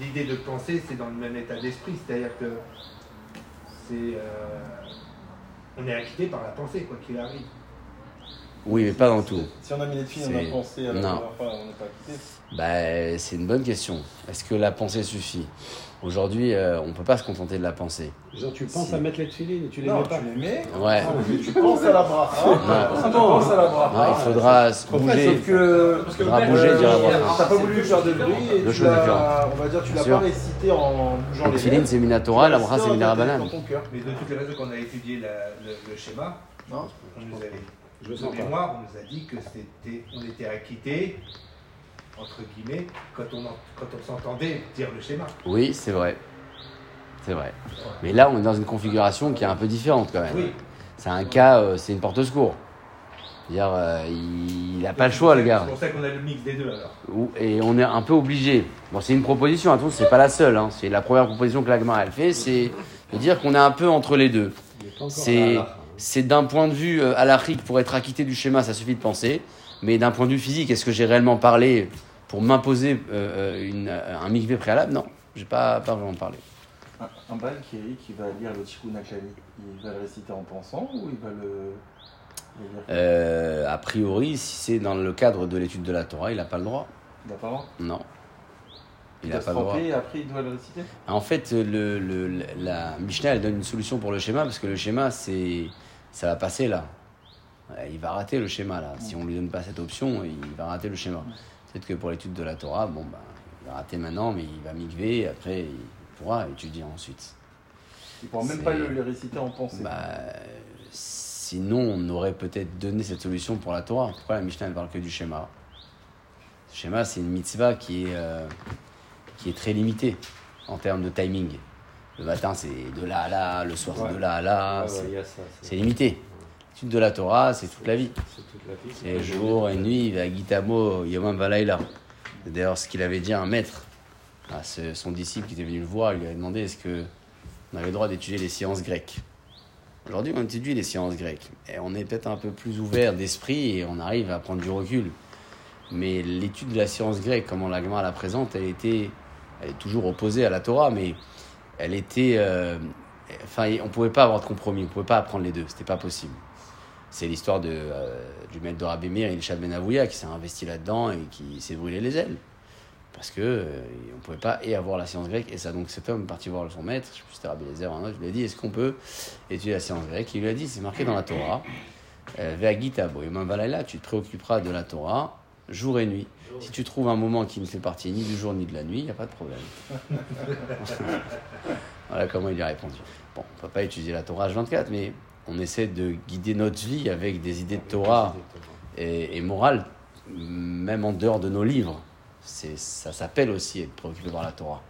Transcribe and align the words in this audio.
L'idée 0.00 0.24
de 0.24 0.34
penser, 0.36 0.82
c'est 0.88 0.96
dans 0.96 1.06
le 1.06 1.12
même 1.14 1.36
état 1.36 1.56
d'esprit, 1.56 1.92
c'est-à-dire 2.06 2.30
que 2.38 2.46
c'est. 3.88 3.94
euh, 4.16 4.58
on 5.78 5.86
est 5.86 5.94
acquitté 5.94 6.26
par 6.26 6.42
la 6.42 6.48
pensée, 6.50 6.82
quoi 6.82 6.96
qu'il 7.06 7.18
arrive. 7.18 7.42
Oui, 8.66 8.84
mais 8.84 8.92
pas 8.92 9.08
dans 9.08 9.22
tout. 9.22 9.40
Si 9.62 9.72
on 9.72 9.80
a 9.80 9.86
mis 9.86 9.96
les 9.96 10.04
filles, 10.04 10.24
on 10.32 10.36
a 10.38 10.50
pensé 10.50 10.86
à 10.86 10.92
la 10.92 11.00
non. 11.00 11.08
première 11.16 11.32
fois, 11.36 11.46
on 11.54 11.66
n'est 11.66 11.72
pas 11.72 11.86
quitté. 12.06 12.18
Bah, 12.56 13.18
c'est 13.18 13.36
une 13.36 13.46
bonne 13.46 13.62
question. 13.62 13.96
Est-ce 14.28 14.44
que 14.44 14.54
la 14.54 14.70
pensée 14.72 15.02
suffit? 15.02 15.46
Aujourd'hui, 16.02 16.54
euh, 16.54 16.80
on 16.80 16.86
ne 16.88 16.92
peut 16.92 17.02
pas 17.04 17.18
se 17.18 17.22
contenter 17.24 17.58
de 17.58 17.62
la 17.62 17.72
pensée. 17.72 18.10
Genre, 18.34 18.52
tu 18.54 18.64
penses 18.64 18.88
Si. 18.88 18.94
à 18.94 18.98
mettre 18.98 19.18
les 19.18 19.26
filines 19.26 19.66
et 19.66 19.68
tu 19.68 19.82
les 19.82 19.88
Non, 19.88 20.00
mets 20.00 20.08
pas. 20.08 20.18
tu 20.18 20.24
les 20.24 20.40
mets. 20.40 20.62
Ouais. 20.78 21.02
Ah, 21.06 21.12
mais 21.28 21.36
tu 21.38 21.52
penses 21.52 21.82
à 21.84 21.92
la 21.92 22.02
bracha. 22.02 22.48
Ouais. 22.48 22.56
Tu 23.04 23.10
penses 23.12 23.50
à 23.50 23.56
la. 23.56 23.62
Non, 23.68 24.14
il 24.16 24.24
faudra 24.24 24.72
se 24.72 24.88
Sauf 24.88 25.00
bouger. 25.02 25.36
que. 25.46 26.02
Parce 26.04 26.16
que 26.16 26.24
faudra 26.24 26.40
le 26.40 26.50
bouger, 26.52 26.76
dire 26.78 26.88
euh, 26.90 26.98
bracha. 27.20 27.34
T'as 27.38 27.44
pas 27.46 27.54
voulu 27.54 27.82
faire 27.82 28.02
de 28.02 28.12
bruit 28.14 28.34
et 28.56 28.60
Deux 28.62 28.72
tu 28.72 28.82
l'as, 28.82 29.48
on 29.52 29.56
va 29.62 29.68
dire, 29.68 29.82
tu 29.84 29.92
l'as 29.92 30.04
pas 30.04 30.18
récité 30.20 30.70
en 30.70 31.16
bougeant 31.30 31.50
les 31.52 31.58
filine, 31.58 31.72
lèvres. 31.74 31.86
c'est 31.86 31.98
Minatora, 31.98 32.48
la 32.48 32.58
bras, 32.58 32.78
c'est 32.78 32.90
Minarabanan. 32.90 33.38
Mais 33.92 33.98
de 34.00 34.04
toutes 34.18 34.30
les 34.30 34.36
raisons 34.36 34.54
qu'on 34.56 34.70
a 34.70 34.76
étudié 34.76 35.16
le 35.18 35.96
schéma, 35.96 36.38
Non. 36.70 36.88
on 37.18 37.20
nous 37.26 37.36
avait, 37.36 37.52
Je 38.02 38.12
de 38.12 38.36
mémoire, 38.36 38.76
on 38.76 38.80
nous 38.82 38.98
a 38.98 39.02
dit 39.08 39.26
que 39.26 39.36
c'était, 39.40 40.04
on 40.16 40.22
était 40.22 40.46
acquitté, 40.46 41.20
entre 42.18 42.40
guillemets, 42.56 42.86
quand 43.14 43.24
on, 43.32 43.42
quand 43.76 43.86
on 43.98 44.06
s'entendait 44.06 44.62
dire 44.74 44.88
le 44.94 45.00
schéma. 45.00 45.26
Oui, 45.44 45.74
c'est 45.74 45.92
vrai. 45.92 46.16
C'est 47.26 47.34
vrai. 47.34 47.52
Mais 48.02 48.12
là, 48.12 48.30
on 48.30 48.38
est 48.38 48.42
dans 48.42 48.54
une 48.54 48.64
configuration 48.64 49.32
qui 49.34 49.44
est 49.44 49.46
un 49.46 49.56
peu 49.56 49.66
différente 49.66 50.08
quand 50.12 50.22
même. 50.22 50.32
Oui. 50.34 50.52
C'est 50.96 51.10
un 51.10 51.24
cas, 51.24 51.58
euh, 51.60 51.76
c'est 51.76 51.92
une 51.92 52.00
porte 52.00 52.22
secours. 52.22 52.54
C'est-à-dire, 53.46 53.70
euh, 53.74 54.04
il 54.08 54.80
n'a 54.82 54.92
pas 54.94 55.08
le 55.08 55.12
choix, 55.12 55.34
le 55.34 55.42
gars. 55.42 55.62
C'est 55.64 55.70
pour 55.70 55.78
ça 55.80 55.88
qu'on 55.88 56.04
a 56.04 56.08
le 56.08 56.20
mix 56.20 56.42
des 56.42 56.54
deux 56.54 56.68
alors. 56.68 56.92
Et 57.38 57.60
on 57.62 57.76
est 57.78 57.82
un 57.82 58.02
peu 58.02 58.14
obligé. 58.14 58.64
Bon, 58.92 59.00
c'est 59.00 59.12
une 59.12 59.22
proposition, 59.22 59.72
attention, 59.72 59.90
c'est 59.90 60.08
pas 60.08 60.18
la 60.18 60.28
seule. 60.28 60.56
hein. 60.56 60.68
C'est 60.70 60.88
la 60.88 61.02
première 61.02 61.26
proposition 61.26 61.62
que 61.62 61.68
l'Agma 61.68 62.02
elle 62.02 62.12
fait, 62.12 62.32
c'est 62.32 62.70
de 63.12 63.18
dire 63.18 63.40
qu'on 63.40 63.54
est 63.54 63.58
un 63.58 63.72
peu 63.72 63.88
entre 63.88 64.16
les 64.16 64.28
deux. 64.30 64.52
C'est-. 65.08 65.58
C'est 66.00 66.22
d'un 66.22 66.44
point 66.44 66.66
de 66.66 66.72
vue 66.72 67.02
euh, 67.02 67.14
halachique, 67.14 67.62
pour 67.62 67.78
être 67.78 67.94
acquitté 67.94 68.24
du 68.24 68.34
schéma, 68.34 68.62
ça 68.62 68.72
suffit 68.72 68.94
de 68.94 69.00
penser. 69.00 69.42
Mais 69.82 69.98
d'un 69.98 70.10
point 70.10 70.26
de 70.26 70.32
vue 70.32 70.38
physique, 70.38 70.70
est-ce 70.70 70.84
que 70.84 70.92
j'ai 70.92 71.04
réellement 71.04 71.36
parlé 71.36 71.88
pour 72.26 72.40
m'imposer 72.40 73.00
euh, 73.12 73.70
euh, 73.70 74.18
un 74.18 74.28
mikvé 74.30 74.56
préalable? 74.56 74.92
Non, 74.92 75.04
j'ai 75.36 75.44
pas, 75.44 75.80
pas 75.80 75.94
vraiment 75.94 76.14
parlé. 76.14 76.38
Un, 77.00 77.08
un 77.34 77.36
bal 77.36 77.60
qui, 77.70 77.76
qui 78.04 78.12
va 78.14 78.24
lire 78.40 78.52
le 78.56 78.62
Tikkun 78.62 78.88
il 78.88 79.82
va 79.84 79.92
le 79.94 80.00
réciter 80.00 80.32
en 80.32 80.42
pensant 80.42 80.88
ou 80.94 81.08
il 81.10 81.18
va 81.18 81.28
le. 81.30 81.72
Euh, 82.90 83.66
a 83.72 83.78
priori, 83.78 84.36
si 84.36 84.56
c'est 84.56 84.78
dans 84.78 84.94
le 84.94 85.12
cadre 85.12 85.46
de 85.46 85.56
l'étude 85.56 85.82
de 85.82 85.92
la 85.92 86.04
Torah, 86.04 86.30
il 86.30 86.36
n'a 86.36 86.44
pas 86.44 86.58
le 86.58 86.64
droit. 86.64 86.88
Il 87.26 87.32
a 87.32 87.36
pas 87.36 87.46
le 87.46 87.52
droit? 87.52 87.66
Non. 87.78 88.00
Il 89.22 89.28
n'a 89.30 89.38
pas 89.38 89.52
le 89.52 89.56
droit. 89.58 89.78
et 89.78 89.92
après 89.92 90.20
il 90.20 90.28
doit 90.28 90.40
le 90.42 90.50
réciter? 90.52 90.82
En 91.06 91.20
fait, 91.20 91.52
le, 91.52 91.98
le- 91.98 92.42
la 92.58 92.96
Mishnah, 92.98 93.30
elle 93.34 93.40
donne 93.42 93.56
une 93.56 93.62
solution 93.62 93.98
pour 93.98 94.12
le 94.12 94.18
schéma, 94.18 94.44
parce 94.44 94.58
que 94.58 94.66
le 94.66 94.76
schéma, 94.76 95.10
c'est, 95.10 95.66
ça 96.12 96.26
va 96.26 96.36
passer 96.36 96.68
là. 96.68 96.86
Il 97.90 97.98
va 97.98 98.12
rater 98.12 98.40
le 98.40 98.48
schéma 98.48 98.80
là. 98.80 98.94
Si 98.98 99.14
on 99.14 99.24
lui 99.24 99.36
donne 99.36 99.48
pas 99.48 99.62
cette 99.62 99.78
option, 99.78 100.24
il 100.24 100.54
va 100.56 100.66
rater 100.66 100.88
le 100.88 100.96
schéma. 100.96 101.22
Peut-être 101.72 101.86
que 101.86 101.94
pour 101.94 102.10
l'étude 102.10 102.32
de 102.32 102.42
la 102.42 102.56
Torah, 102.56 102.86
bon, 102.86 103.04
ben, 103.04 103.18
il 103.62 103.68
va 103.68 103.74
rater 103.74 103.96
maintenant, 103.96 104.32
mais 104.32 104.42
il 104.42 104.60
va 104.64 104.72
migrer, 104.72 105.28
après 105.28 105.60
il 105.60 105.78
pourra 106.18 106.48
étudier 106.48 106.82
ensuite. 106.82 107.34
Il 108.22 108.28
pourra 108.28 108.44
même 108.44 108.62
pas 108.62 108.74
le, 108.74 108.88
le 108.88 109.02
réciter 109.02 109.38
en 109.38 109.50
pensée. 109.50 109.82
Bah, 109.82 110.18
sinon, 110.90 111.78
on 111.78 112.08
aurait 112.08 112.34
peut-être 112.34 112.78
donné 112.78 113.02
cette 113.04 113.20
solution 113.20 113.56
pour 113.56 113.72
la 113.72 113.82
Torah. 113.82 114.08
Pourquoi 114.08 114.36
la 114.36 114.42
Mishnah 114.42 114.68
ne 114.68 114.74
parle 114.74 114.88
que 114.88 114.98
du 114.98 115.10
schéma? 115.10 115.48
Le 116.70 116.76
schéma, 116.76 117.04
c'est 117.04 117.20
une 117.20 117.30
mitzvah 117.30 117.74
qui 117.74 118.04
est, 118.04 118.16
euh, 118.16 118.48
qui 119.38 119.48
est 119.48 119.56
très 119.56 119.72
limitée 119.72 120.16
en 120.66 120.76
termes 120.76 121.02
de 121.02 121.08
timing. 121.08 121.56
Le 122.20 122.26
matin, 122.26 122.52
c'est 122.54 122.68
de 122.68 123.06
là 123.06 123.20
à 123.22 123.28
là, 123.28 123.64
le 123.64 123.74
soir, 123.74 123.96
c'est 123.98 124.14
de 124.14 124.18
là 124.20 124.34
à 124.34 124.42
là. 124.42 124.82
Ouais, 124.84 125.22
c'est- 125.62 125.76
limité. 125.76 126.18
L'étude 126.74 126.90
de 126.90 126.98
la 126.98 127.10
Torah, 127.10 127.54
c'est 127.54 127.66
toute 127.66 127.86
la 127.86 127.96
vie. 127.96 128.10
C'est 128.14 128.42
toute 128.42 128.68
la 128.68 128.74
vie. 128.74 129.20
C'est 129.24 129.32
jour 129.34 129.68
et 129.70 129.76
nuit, 129.76 130.12
va 130.12 130.28
Gitamo, 130.30 131.04
Yomam 131.06 131.36
Valaïla. 131.36 131.78
C'est 132.44 132.52
d'ailleurs 132.52 132.76
ce 132.78 132.88
qu'il 132.88 133.02
avait 133.02 133.20
dit 133.20 133.32
à 133.32 133.40
un 133.40 133.46
maître, 133.46 133.84
à 134.52 134.62
ce- 134.62 134.92
son 134.94 135.12
disciple 135.12 135.46
qui 135.46 135.54
était 135.54 135.64
venu 135.64 135.80
le 135.80 135.86
voir, 135.86 136.12
il 136.12 136.18
lui 136.20 136.26
avait 136.26 136.34
demandé 136.34 136.60
est-ce 136.60 136.76
que 136.76 137.04
on 137.72 137.76
avait 137.78 137.86
le 137.86 137.92
droit 137.92 138.08
d'étudier 138.08 138.38
les 138.38 138.48
sciences 138.50 138.82
grecques? 138.82 139.16
Aujourd'hui, 140.08 140.32
on 140.36 140.42
étudie 140.42 140.74
les 140.74 140.82
sciences 140.82 141.16
grecques. 141.16 141.50
Et 141.72 141.78
on 141.78 141.94
est 141.94 142.04
peut-être 142.04 142.26
un 142.26 142.36
peu 142.36 142.50
plus 142.50 142.80
ouvert 142.80 143.14
d'esprit 143.14 143.78
et 143.78 143.84
on 143.88 143.98
arrive 143.98 144.30
à 144.30 144.38
prendre 144.40 144.60
du 144.60 144.70
recul. 144.70 145.10
Mais 145.92 146.22
l'étude 146.22 146.70
de 146.72 146.76
la 146.78 146.86
science 146.86 147.20
grecque, 147.20 147.46
comment 147.48 147.68
la 147.68 147.82
Gemara 147.82 148.02
la 148.02 148.12
présente, 148.12 148.54
elle, 148.56 148.64
était, 148.64 149.10
elle 149.62 149.70
est 149.70 149.78
toujours 149.78 150.06
opposée 150.06 150.44
à 150.46 150.50
la 150.50 150.60
Torah, 150.60 150.90
mais 150.90 151.14
elle 151.80 151.94
était. 151.94 152.36
euh, 152.38 152.78
enfin, 153.44 153.76
on 153.80 153.86
ne 153.86 153.90
pouvait 153.90 154.10
pas 154.10 154.24
avoir 154.24 154.40
de 154.40 154.46
compromis, 154.46 154.80
on 154.82 154.84
ne 154.84 154.88
pouvait 154.88 155.06
pas 155.06 155.18
apprendre 155.18 155.44
les 155.44 155.52
deux, 155.52 155.64
c'était 155.68 155.84
pas 155.84 155.96
possible. 155.96 156.34
C'est 157.10 157.26
l'histoire 157.26 157.60
de, 157.60 157.70
euh, 157.72 158.22
du 158.52 158.60
maître 158.60 158.78
de 158.78 159.08
Meir, 159.08 159.32
Ilshad 159.32 159.60
Ben 159.60 160.06
qui 160.06 160.16
s'est 160.16 160.26
investi 160.26 160.64
là-dedans 160.64 161.10
et 161.10 161.18
qui 161.30 161.60
s'est 161.60 161.74
brûlé 161.74 162.00
les 162.00 162.16
ailes. 162.16 162.36
Parce 163.12 163.32
que 163.32 163.40
euh, 163.40 163.82
on 164.12 164.16
ne 164.16 164.22
pouvait 164.22 164.36
pas 164.36 164.60
et 164.62 164.76
avoir 164.76 164.96
la 164.96 165.06
science 165.06 165.28
grecque 165.28 165.52
et 165.52 165.58
ça. 165.58 165.72
Donc 165.72 165.90
cet 165.90 166.08
homme 166.08 166.22
est 166.22 166.26
parti 166.26 166.48
voir 166.48 166.70
son 166.70 166.82
maître, 166.82 167.08
je 167.12 167.18
sais 167.18 167.24
plus 167.24 167.36
si 167.40 167.46
Rabbi 167.46 167.64
Lézer, 167.64 167.92
autre, 167.92 168.14
je 168.14 168.20
lui 168.20 168.28
ai 168.28 168.32
dit 168.32 168.44
est-ce 168.44 168.56
qu'on 168.56 168.70
peut 168.70 168.94
étudier 169.50 169.72
la 169.72 169.80
science 169.80 170.06
grecque? 170.06 170.32
Il 170.34 170.42
lui 170.42 170.48
a 170.48 170.54
dit 170.54 170.68
c'est 170.68 170.80
marqué 170.80 171.04
dans 171.04 171.14
la 171.14 171.24
Torah. 171.24 171.62
Euh, 172.38 172.54
Ve'agita 172.58 173.08
tu 173.84 173.98
te 173.98 174.06
préoccuperas 174.06 174.60
de 174.60 174.70
la 174.70 174.84
Torah 174.84 175.39
jour 175.70 175.98
et 176.00 176.06
nuit. 176.06 176.26
Si 176.60 176.70
tu 176.70 176.84
trouves 176.84 177.08
un 177.08 177.16
moment 177.16 177.46
qui 177.46 177.60
ne 177.60 177.64
fait 177.64 177.78
partie 177.78 178.10
ni 178.10 178.22
du 178.22 178.36
jour 178.36 178.52
ni 178.52 178.66
de 178.66 178.74
la 178.74 178.82
nuit, 178.82 178.98
il 178.98 179.04
n'y 179.04 179.10
a 179.10 179.14
pas 179.14 179.26
de 179.26 179.30
problème. 179.30 179.58
voilà 182.08 182.26
comment 182.26 182.48
il 182.48 182.58
y 182.58 182.62
a 182.62 182.66
répondu. 182.66 182.96
Bon, 183.34 183.42
on 183.42 183.56
ne 183.56 183.60
peut 183.62 183.72
pas 183.72 183.84
utiliser 183.84 184.12
la 184.12 184.22
Torah 184.22 184.48
H24, 184.48 184.86
mais 184.90 185.12
on 185.46 185.58
essaie 185.58 185.86
de 185.86 186.16
guider 186.28 186.54
notre 186.54 186.78
vie 186.78 187.08
avec 187.08 187.40
des 187.40 187.62
idées 187.62 187.78
de 187.78 187.88
Torah 187.88 188.34
et, 188.98 189.36
et 189.36 189.40
morale, 189.40 189.86
même 190.36 191.04
en 191.04 191.12
dehors 191.12 191.40
de 191.40 191.48
nos 191.48 191.64
livres. 191.64 192.02
Ça 192.42 193.12
s'appelle 193.12 193.50
aussi 193.50 193.82
être 193.82 193.92
préoccupé 193.92 194.30
par 194.30 194.42
la 194.42 194.52
Torah. 194.52 194.82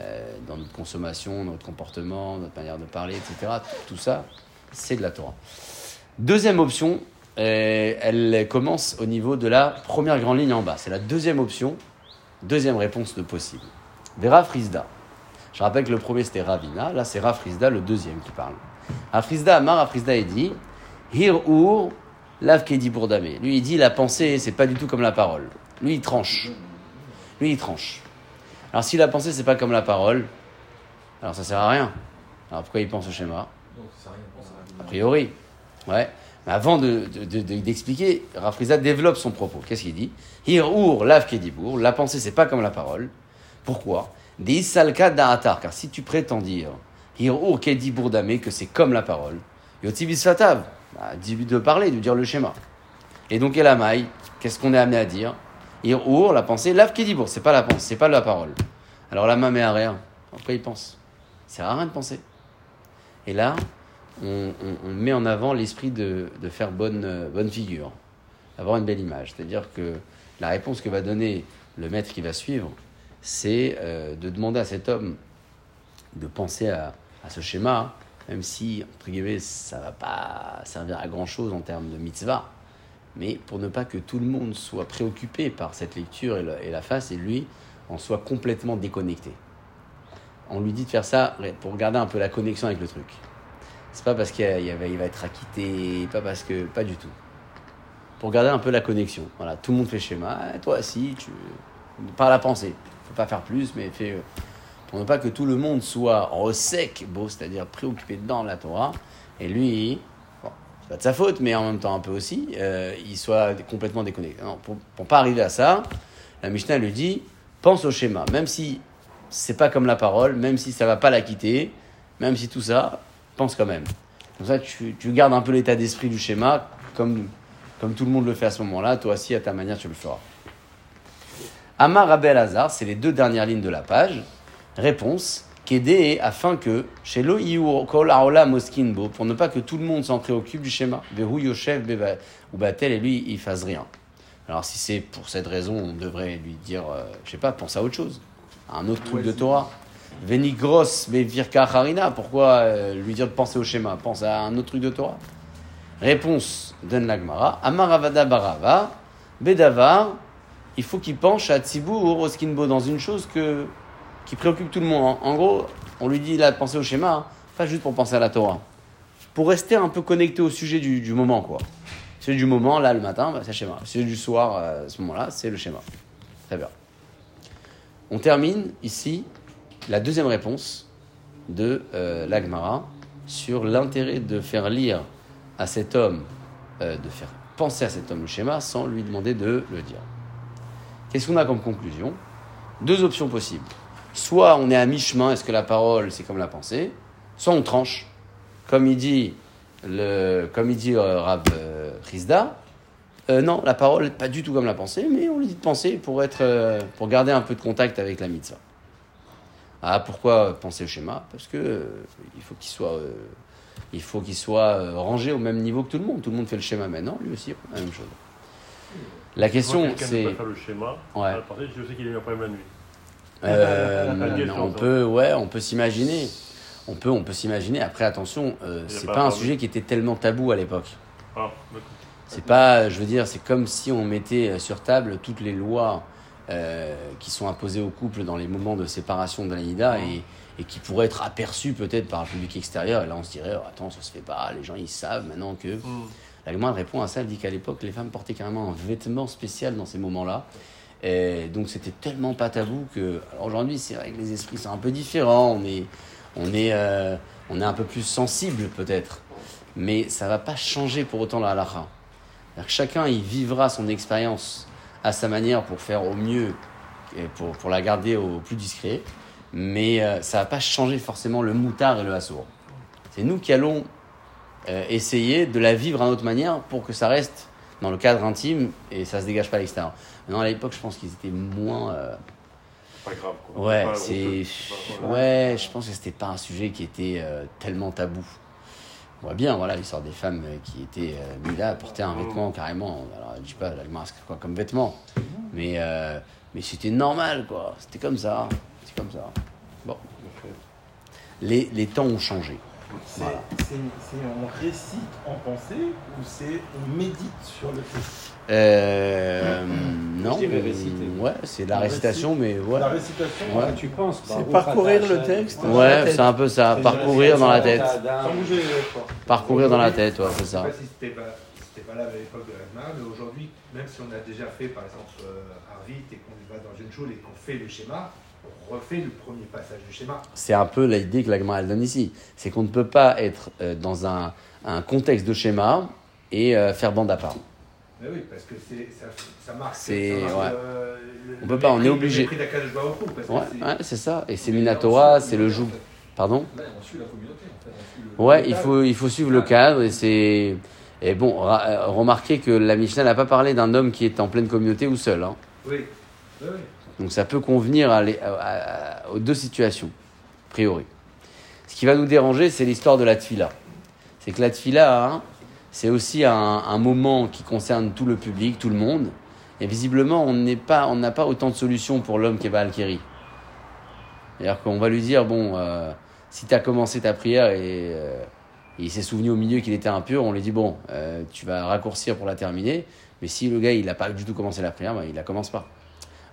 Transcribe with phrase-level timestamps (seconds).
[0.00, 3.52] Euh, dans notre consommation, notre comportement, notre manière de parler, etc.
[3.86, 4.24] Tout ça,
[4.72, 5.34] c'est de la Torah.
[6.18, 7.00] Deuxième option,
[7.38, 10.76] euh, elle commence au niveau de la première grande ligne en bas.
[10.76, 11.76] C'est la deuxième option,
[12.42, 13.64] deuxième réponse de possible.
[14.18, 14.86] Vera Frisda.
[15.52, 18.54] Je rappelle que le premier c'était Ravina, là c'est Rafrizda, le deuxième qui parle.
[19.12, 20.52] Rafrizda Amar, Rafrizda est dit
[21.12, 21.90] Hir Ur,
[22.40, 23.38] Lav Kedi Bourdame.
[23.40, 25.48] Lui il dit la pensée c'est pas du tout comme la parole.
[25.80, 26.50] Lui il tranche.
[27.40, 28.00] Lui il tranche.
[28.72, 30.26] Alors si la pensée c'est pas comme la parole,
[31.22, 31.92] alors ça sert à rien.
[32.50, 33.46] Alors pourquoi il pense au schéma?
[34.80, 35.30] A priori.
[35.86, 36.10] Ouais.
[36.46, 39.60] Mais avant d'expliquer, de, de, de, Rafriza développe son propos.
[39.66, 40.10] Qu'est-ce qu'il dit?
[40.46, 41.78] Hir ur lav kedibour.
[41.78, 43.08] La pensée, c'est pas comme la parole.
[43.64, 44.12] Pourquoi?
[44.38, 45.60] Des isalka da'atar.
[45.60, 46.70] Car si tu prétends dire
[47.18, 49.38] Hir ur kedibour dame, que c'est comme la parole,
[49.82, 50.64] yotibis fatav.
[50.94, 52.52] Bah, de parler, de dire le schéma.
[53.30, 54.04] Et donc, Elamai,
[54.38, 55.34] qu'est-ce qu'on est amené à dire?
[55.82, 57.28] Hir ur, la pensée, lav kedibour.
[57.28, 58.50] C'est pas la pensée, c'est pas la parole.
[59.10, 59.96] Alors la main met à rien.
[60.30, 60.98] Pourquoi il pense?
[61.46, 62.18] Sert à rien de penser.
[63.26, 63.54] Et là,
[64.22, 64.52] on,
[64.84, 67.92] met en avant l'esprit de, faire bonne, euh, bonne figure,
[68.58, 69.34] avoir une belle image.
[69.34, 69.94] C'est-à-dire que
[70.40, 71.44] la réponse que va donner
[71.76, 72.70] le maître qui va suivre,
[73.22, 75.16] c'est euh, de demander à cet homme
[76.16, 76.94] de penser à,
[77.28, 77.94] ce schéma,
[78.28, 82.50] même si, entre guillemets, ça ne va pas servir à grand-chose en termes de mitzvah,
[83.16, 86.70] mais pour ne pas que tout le monde soit préoccupé par cette lecture et, et
[86.70, 87.46] la face, et lui
[87.88, 89.32] en soit complètement déconnecté.
[90.50, 93.06] On lui dit de faire ça pour garder un peu la connexion avec le truc.
[93.94, 96.64] C'est pas parce qu'il va, être acquitté, pas parce que.
[96.64, 97.08] Pas du tout.
[98.18, 99.22] Pour garder un peu la connexion.
[99.38, 100.40] Voilà, tout le monde fait schéma.
[100.54, 101.30] Eh, toi, si, tu.
[102.16, 102.74] Par la pensée.
[103.04, 104.20] Faut pas faire plus, mais fais.
[104.88, 108.56] Pour ne pas que tout le monde soit en sec, beau, c'est-à-dire préoccupé dans la
[108.56, 108.92] Torah.
[109.38, 110.00] Et lui,
[110.42, 110.50] bon,
[110.82, 113.54] c'est pas de sa faute, mais en même temps un peu aussi, euh, il soit
[113.68, 114.42] complètement déconnecté.
[114.62, 115.84] Pour, pour pas arriver à ça,
[116.42, 117.22] la Mishnah lui dit
[117.62, 118.24] pense au schéma.
[118.32, 118.80] Même si
[119.30, 121.72] c'est pas comme la parole, même si ça va pas la quitter,
[122.20, 123.00] même si tout ça,
[123.36, 123.84] pense quand même.
[124.38, 127.28] Comme ça, tu, tu gardes un peu l'état d'esprit du schéma, comme,
[127.80, 128.96] comme tout le monde le fait à ce moment-là.
[128.96, 130.18] Toi aussi, à ta manière, tu le feras.
[131.78, 134.22] Amar Abel Hazar, c'est les deux dernières lignes de la page.
[134.76, 137.38] Réponse qu'aider afin que, chez lo
[137.86, 141.02] kol aola moskinbo, pour ne pas que tout le monde s'en préoccupe du schéma.
[141.16, 141.84] Vehu yoshev
[142.52, 143.84] ou batel, et lui, il fasse rien.
[144.48, 147.76] Alors, si c'est pour cette raison, on devrait lui dire, euh, je sais pas, pense
[147.76, 148.20] à autre chose,
[148.70, 149.70] à un autre truc de Torah.
[150.24, 153.98] Venigros virka harina, pourquoi euh, lui dire de penser au schéma?
[154.02, 155.18] Pense à un autre truc de Torah.
[156.00, 157.60] Réponse donne l'Agmara.
[157.62, 158.90] Amaravada barava,
[159.40, 160.16] bedavar,
[160.78, 163.66] il faut qu'il penche à Tzibour, au skinbo, dans une chose que,
[164.24, 165.18] qui préoccupe tout le monde.
[165.20, 165.66] En, gros,
[166.00, 168.60] on lui dit là de penser au schéma, pas juste pour penser à la Torah.
[169.34, 171.58] Pour rester un peu connecté au sujet du, moment, quoi.
[172.20, 173.78] Celui du moment, là, le matin, bah, c'est le schéma.
[173.84, 175.80] Celui du soir, euh, à ce moment-là, c'est le schéma.
[176.46, 176.68] Très bien.
[178.10, 179.24] On termine ici
[179.88, 180.86] la deuxième réponse
[181.48, 182.86] de euh, l'Agmara
[183.26, 185.02] sur l'intérêt de faire lire
[185.58, 186.22] à cet homme,
[186.80, 190.00] euh, de faire penser à cet homme le schéma sans lui demander de le dire.
[191.10, 192.12] Qu'est-ce qu'on a comme conclusion?
[192.80, 193.64] Deux options possibles.
[194.14, 196.92] Soit on est à mi-chemin, est-ce que la parole c'est comme la pensée?
[197.36, 198.06] Soit on tranche,
[198.68, 199.34] comme il dit,
[199.86, 201.48] le, comme il dit euh, Rab
[202.10, 202.56] Rizda,
[203.28, 205.92] non, la parole pas du tout comme la pensée, mais on lui dit de penser
[205.92, 208.58] pour, être, pour garder un peu de contact avec la mitzvah.
[209.86, 211.24] Ah, pourquoi penser au schéma?
[211.30, 211.84] Parce que euh,
[212.36, 213.12] il faut qu'il soit, euh,
[213.92, 216.22] il faut qu'il soit euh, rangé au même niveau que tout le monde.
[216.22, 218.06] Tout le monde fait le schéma maintenant, lui aussi, la même chose.
[219.36, 220.32] La question, c'est.
[220.32, 220.96] faire le schéma.
[221.14, 221.34] Ouais.
[221.46, 222.64] Partir, je sais qu'il a eu un problème la nuit.
[223.44, 226.28] Euh, on peut, ouais, on peut s'imaginer.
[226.88, 227.82] On peut, on peut s'imaginer.
[227.82, 230.88] Après, attention, euh, c'est pas, pas un sujet qui était tellement tabou à l'époque.
[231.36, 231.50] Ah,
[232.26, 236.04] c'est pas, je veux dire, c'est comme si on mettait sur table toutes les lois
[236.50, 240.22] euh, qui sont imposées au couple dans les moments de séparation de l'Aïda et,
[240.58, 243.02] et, qui pourraient être aperçues peut-être par un public extérieur.
[243.02, 245.26] Et là, on se dirait, oh, attends, ça se fait pas, les gens ils savent
[245.26, 245.76] maintenant que.
[245.76, 246.08] Mm.
[246.46, 249.76] La répond à ça, elle dit qu'à l'époque, les femmes portaient carrément un vêtement spécial
[249.76, 250.44] dans ces moments-là.
[251.02, 253.20] Et donc c'était tellement pas tabou que.
[253.32, 255.86] Alors aujourd'hui, c'est vrai que les esprits sont un peu différents, on est,
[256.36, 257.16] on est, euh,
[257.50, 259.20] on est un peu plus sensible peut-être.
[259.76, 261.86] Mais ça va pas changer pour autant la halakha.
[262.66, 264.66] Chacun, il vivra son expérience
[265.04, 266.52] à sa manière pour faire au mieux
[267.16, 269.02] et pour, pour la garder au plus discret.
[269.52, 272.44] Mais euh, ça va pas changer forcément le moutard et le hassour.
[273.12, 273.84] C'est nous qui allons
[274.68, 277.48] euh, essayer de la vivre à notre manière pour que ça reste
[277.80, 279.92] dans le cadre intime et ça se dégage pas à l'extérieur.
[280.26, 281.92] Maintenant, à l'époque, je pense qu'ils étaient moins.
[281.92, 282.16] euh,
[283.04, 283.66] Pas grave, quoi.
[283.66, 284.42] Ouais, c'est.
[285.06, 288.24] Ouais, je pense que c'était pas un sujet qui était euh, tellement tabou.
[289.24, 292.02] On voit bien, voilà, l'histoire des femmes euh, qui étaient euh, mises là à porter
[292.02, 293.06] un vêtement carrément.
[293.16, 294.94] Alors, je dis pas, la masque, quoi, comme vêtement?
[295.54, 296.20] Mais, euh,
[296.54, 297.74] mais c'était normal, quoi.
[297.78, 298.46] C'était comme ça.
[298.84, 299.30] C'est comme ça.
[299.86, 299.96] Bon.
[301.40, 302.58] Les, les temps ont changé.
[303.06, 303.38] C'est, Voilà.
[304.42, 305.86] on récite en pensée
[306.18, 309.64] ou c'est on médite sur le texte Euh,
[310.22, 310.38] non.
[310.40, 311.04] Je réciter.
[311.18, 312.80] Ouais, c'est la On récitation, mais ouais.
[312.80, 313.74] La récitation, Ouais.
[313.76, 315.62] Tu penses C'est parcourir le texte.
[315.62, 316.14] dans la Ouais, tête.
[316.14, 316.78] c'est un peu ça.
[316.82, 317.82] Parcourir dans la tête.
[317.82, 319.06] sans bouger les lèvres.
[319.26, 320.62] Parcourir dans la tête, ouais, c'est Je sais ça.
[320.62, 321.22] pas si c'était pas,
[321.74, 324.68] c'était pas là à l'époque de l'Agma, mais aujourd'hui, même si on a déjà fait
[324.68, 328.10] par exemple euh, Arvit et qu'on va dans une choule et qu'on fait le schéma,
[328.70, 330.20] on refait le premier passage du schéma.
[330.34, 332.12] C'est un peu l'idée que la elle donne ici.
[332.36, 334.32] C'est qu'on ne peut pas être euh, dans un,
[334.64, 335.88] un contexte de schéma
[336.32, 337.36] et euh, faire bande à part.
[338.04, 339.06] Mais oui, parce que ça,
[339.46, 339.74] ça marque.
[339.74, 340.28] C'est- ouais.
[340.52, 340.96] euh,
[341.42, 342.28] On peut pas, on est obligé.
[342.28, 344.24] Ouais, c'est- ouais, ça.
[344.28, 345.68] Et c'est Minatora, c'est le joug.
[346.16, 347.70] Pardon on suit la communauté, en fait.
[347.70, 350.56] On suit Ouais, il faut, il faut suivre le cadre et c'est.
[351.02, 354.28] Et bon, euh, remarquez que la Mishnah n'a pas parlé d'un homme qui est en
[354.28, 355.22] pleine communauté ou seul.
[355.22, 355.34] hein.
[355.66, 355.84] Oui,
[356.42, 356.60] oui, oui.
[357.00, 358.34] Donc ça peut convenir à les- à-
[359.06, 359.90] à- aux deux situations,
[360.50, 360.84] a priori.
[361.66, 363.48] Ce qui va nous déranger, c'est l'histoire de la tfila.
[364.20, 365.22] C'est que la tfila, hein,
[365.74, 369.08] c'est aussi un, moment qui concerne tout le public, tout le monde.
[369.60, 372.50] Et visiblement, on n'est pas, on n'a pas autant de solutions pour l'homme qui est
[372.50, 373.00] Baal Keri.
[374.38, 375.90] C'est-à-dire qu'on va lui dire, bon, euh,
[376.30, 378.22] si tu as commencé ta prière et, euh,
[378.78, 381.66] il s'est souvenu au milieu qu'il était impur, on lui dit, bon, euh, tu vas
[381.66, 382.86] raccourcir pour la terminer.
[383.20, 385.24] Mais si le gars, il n'a pas du tout commencé la prière, ben, il la
[385.24, 385.66] commence pas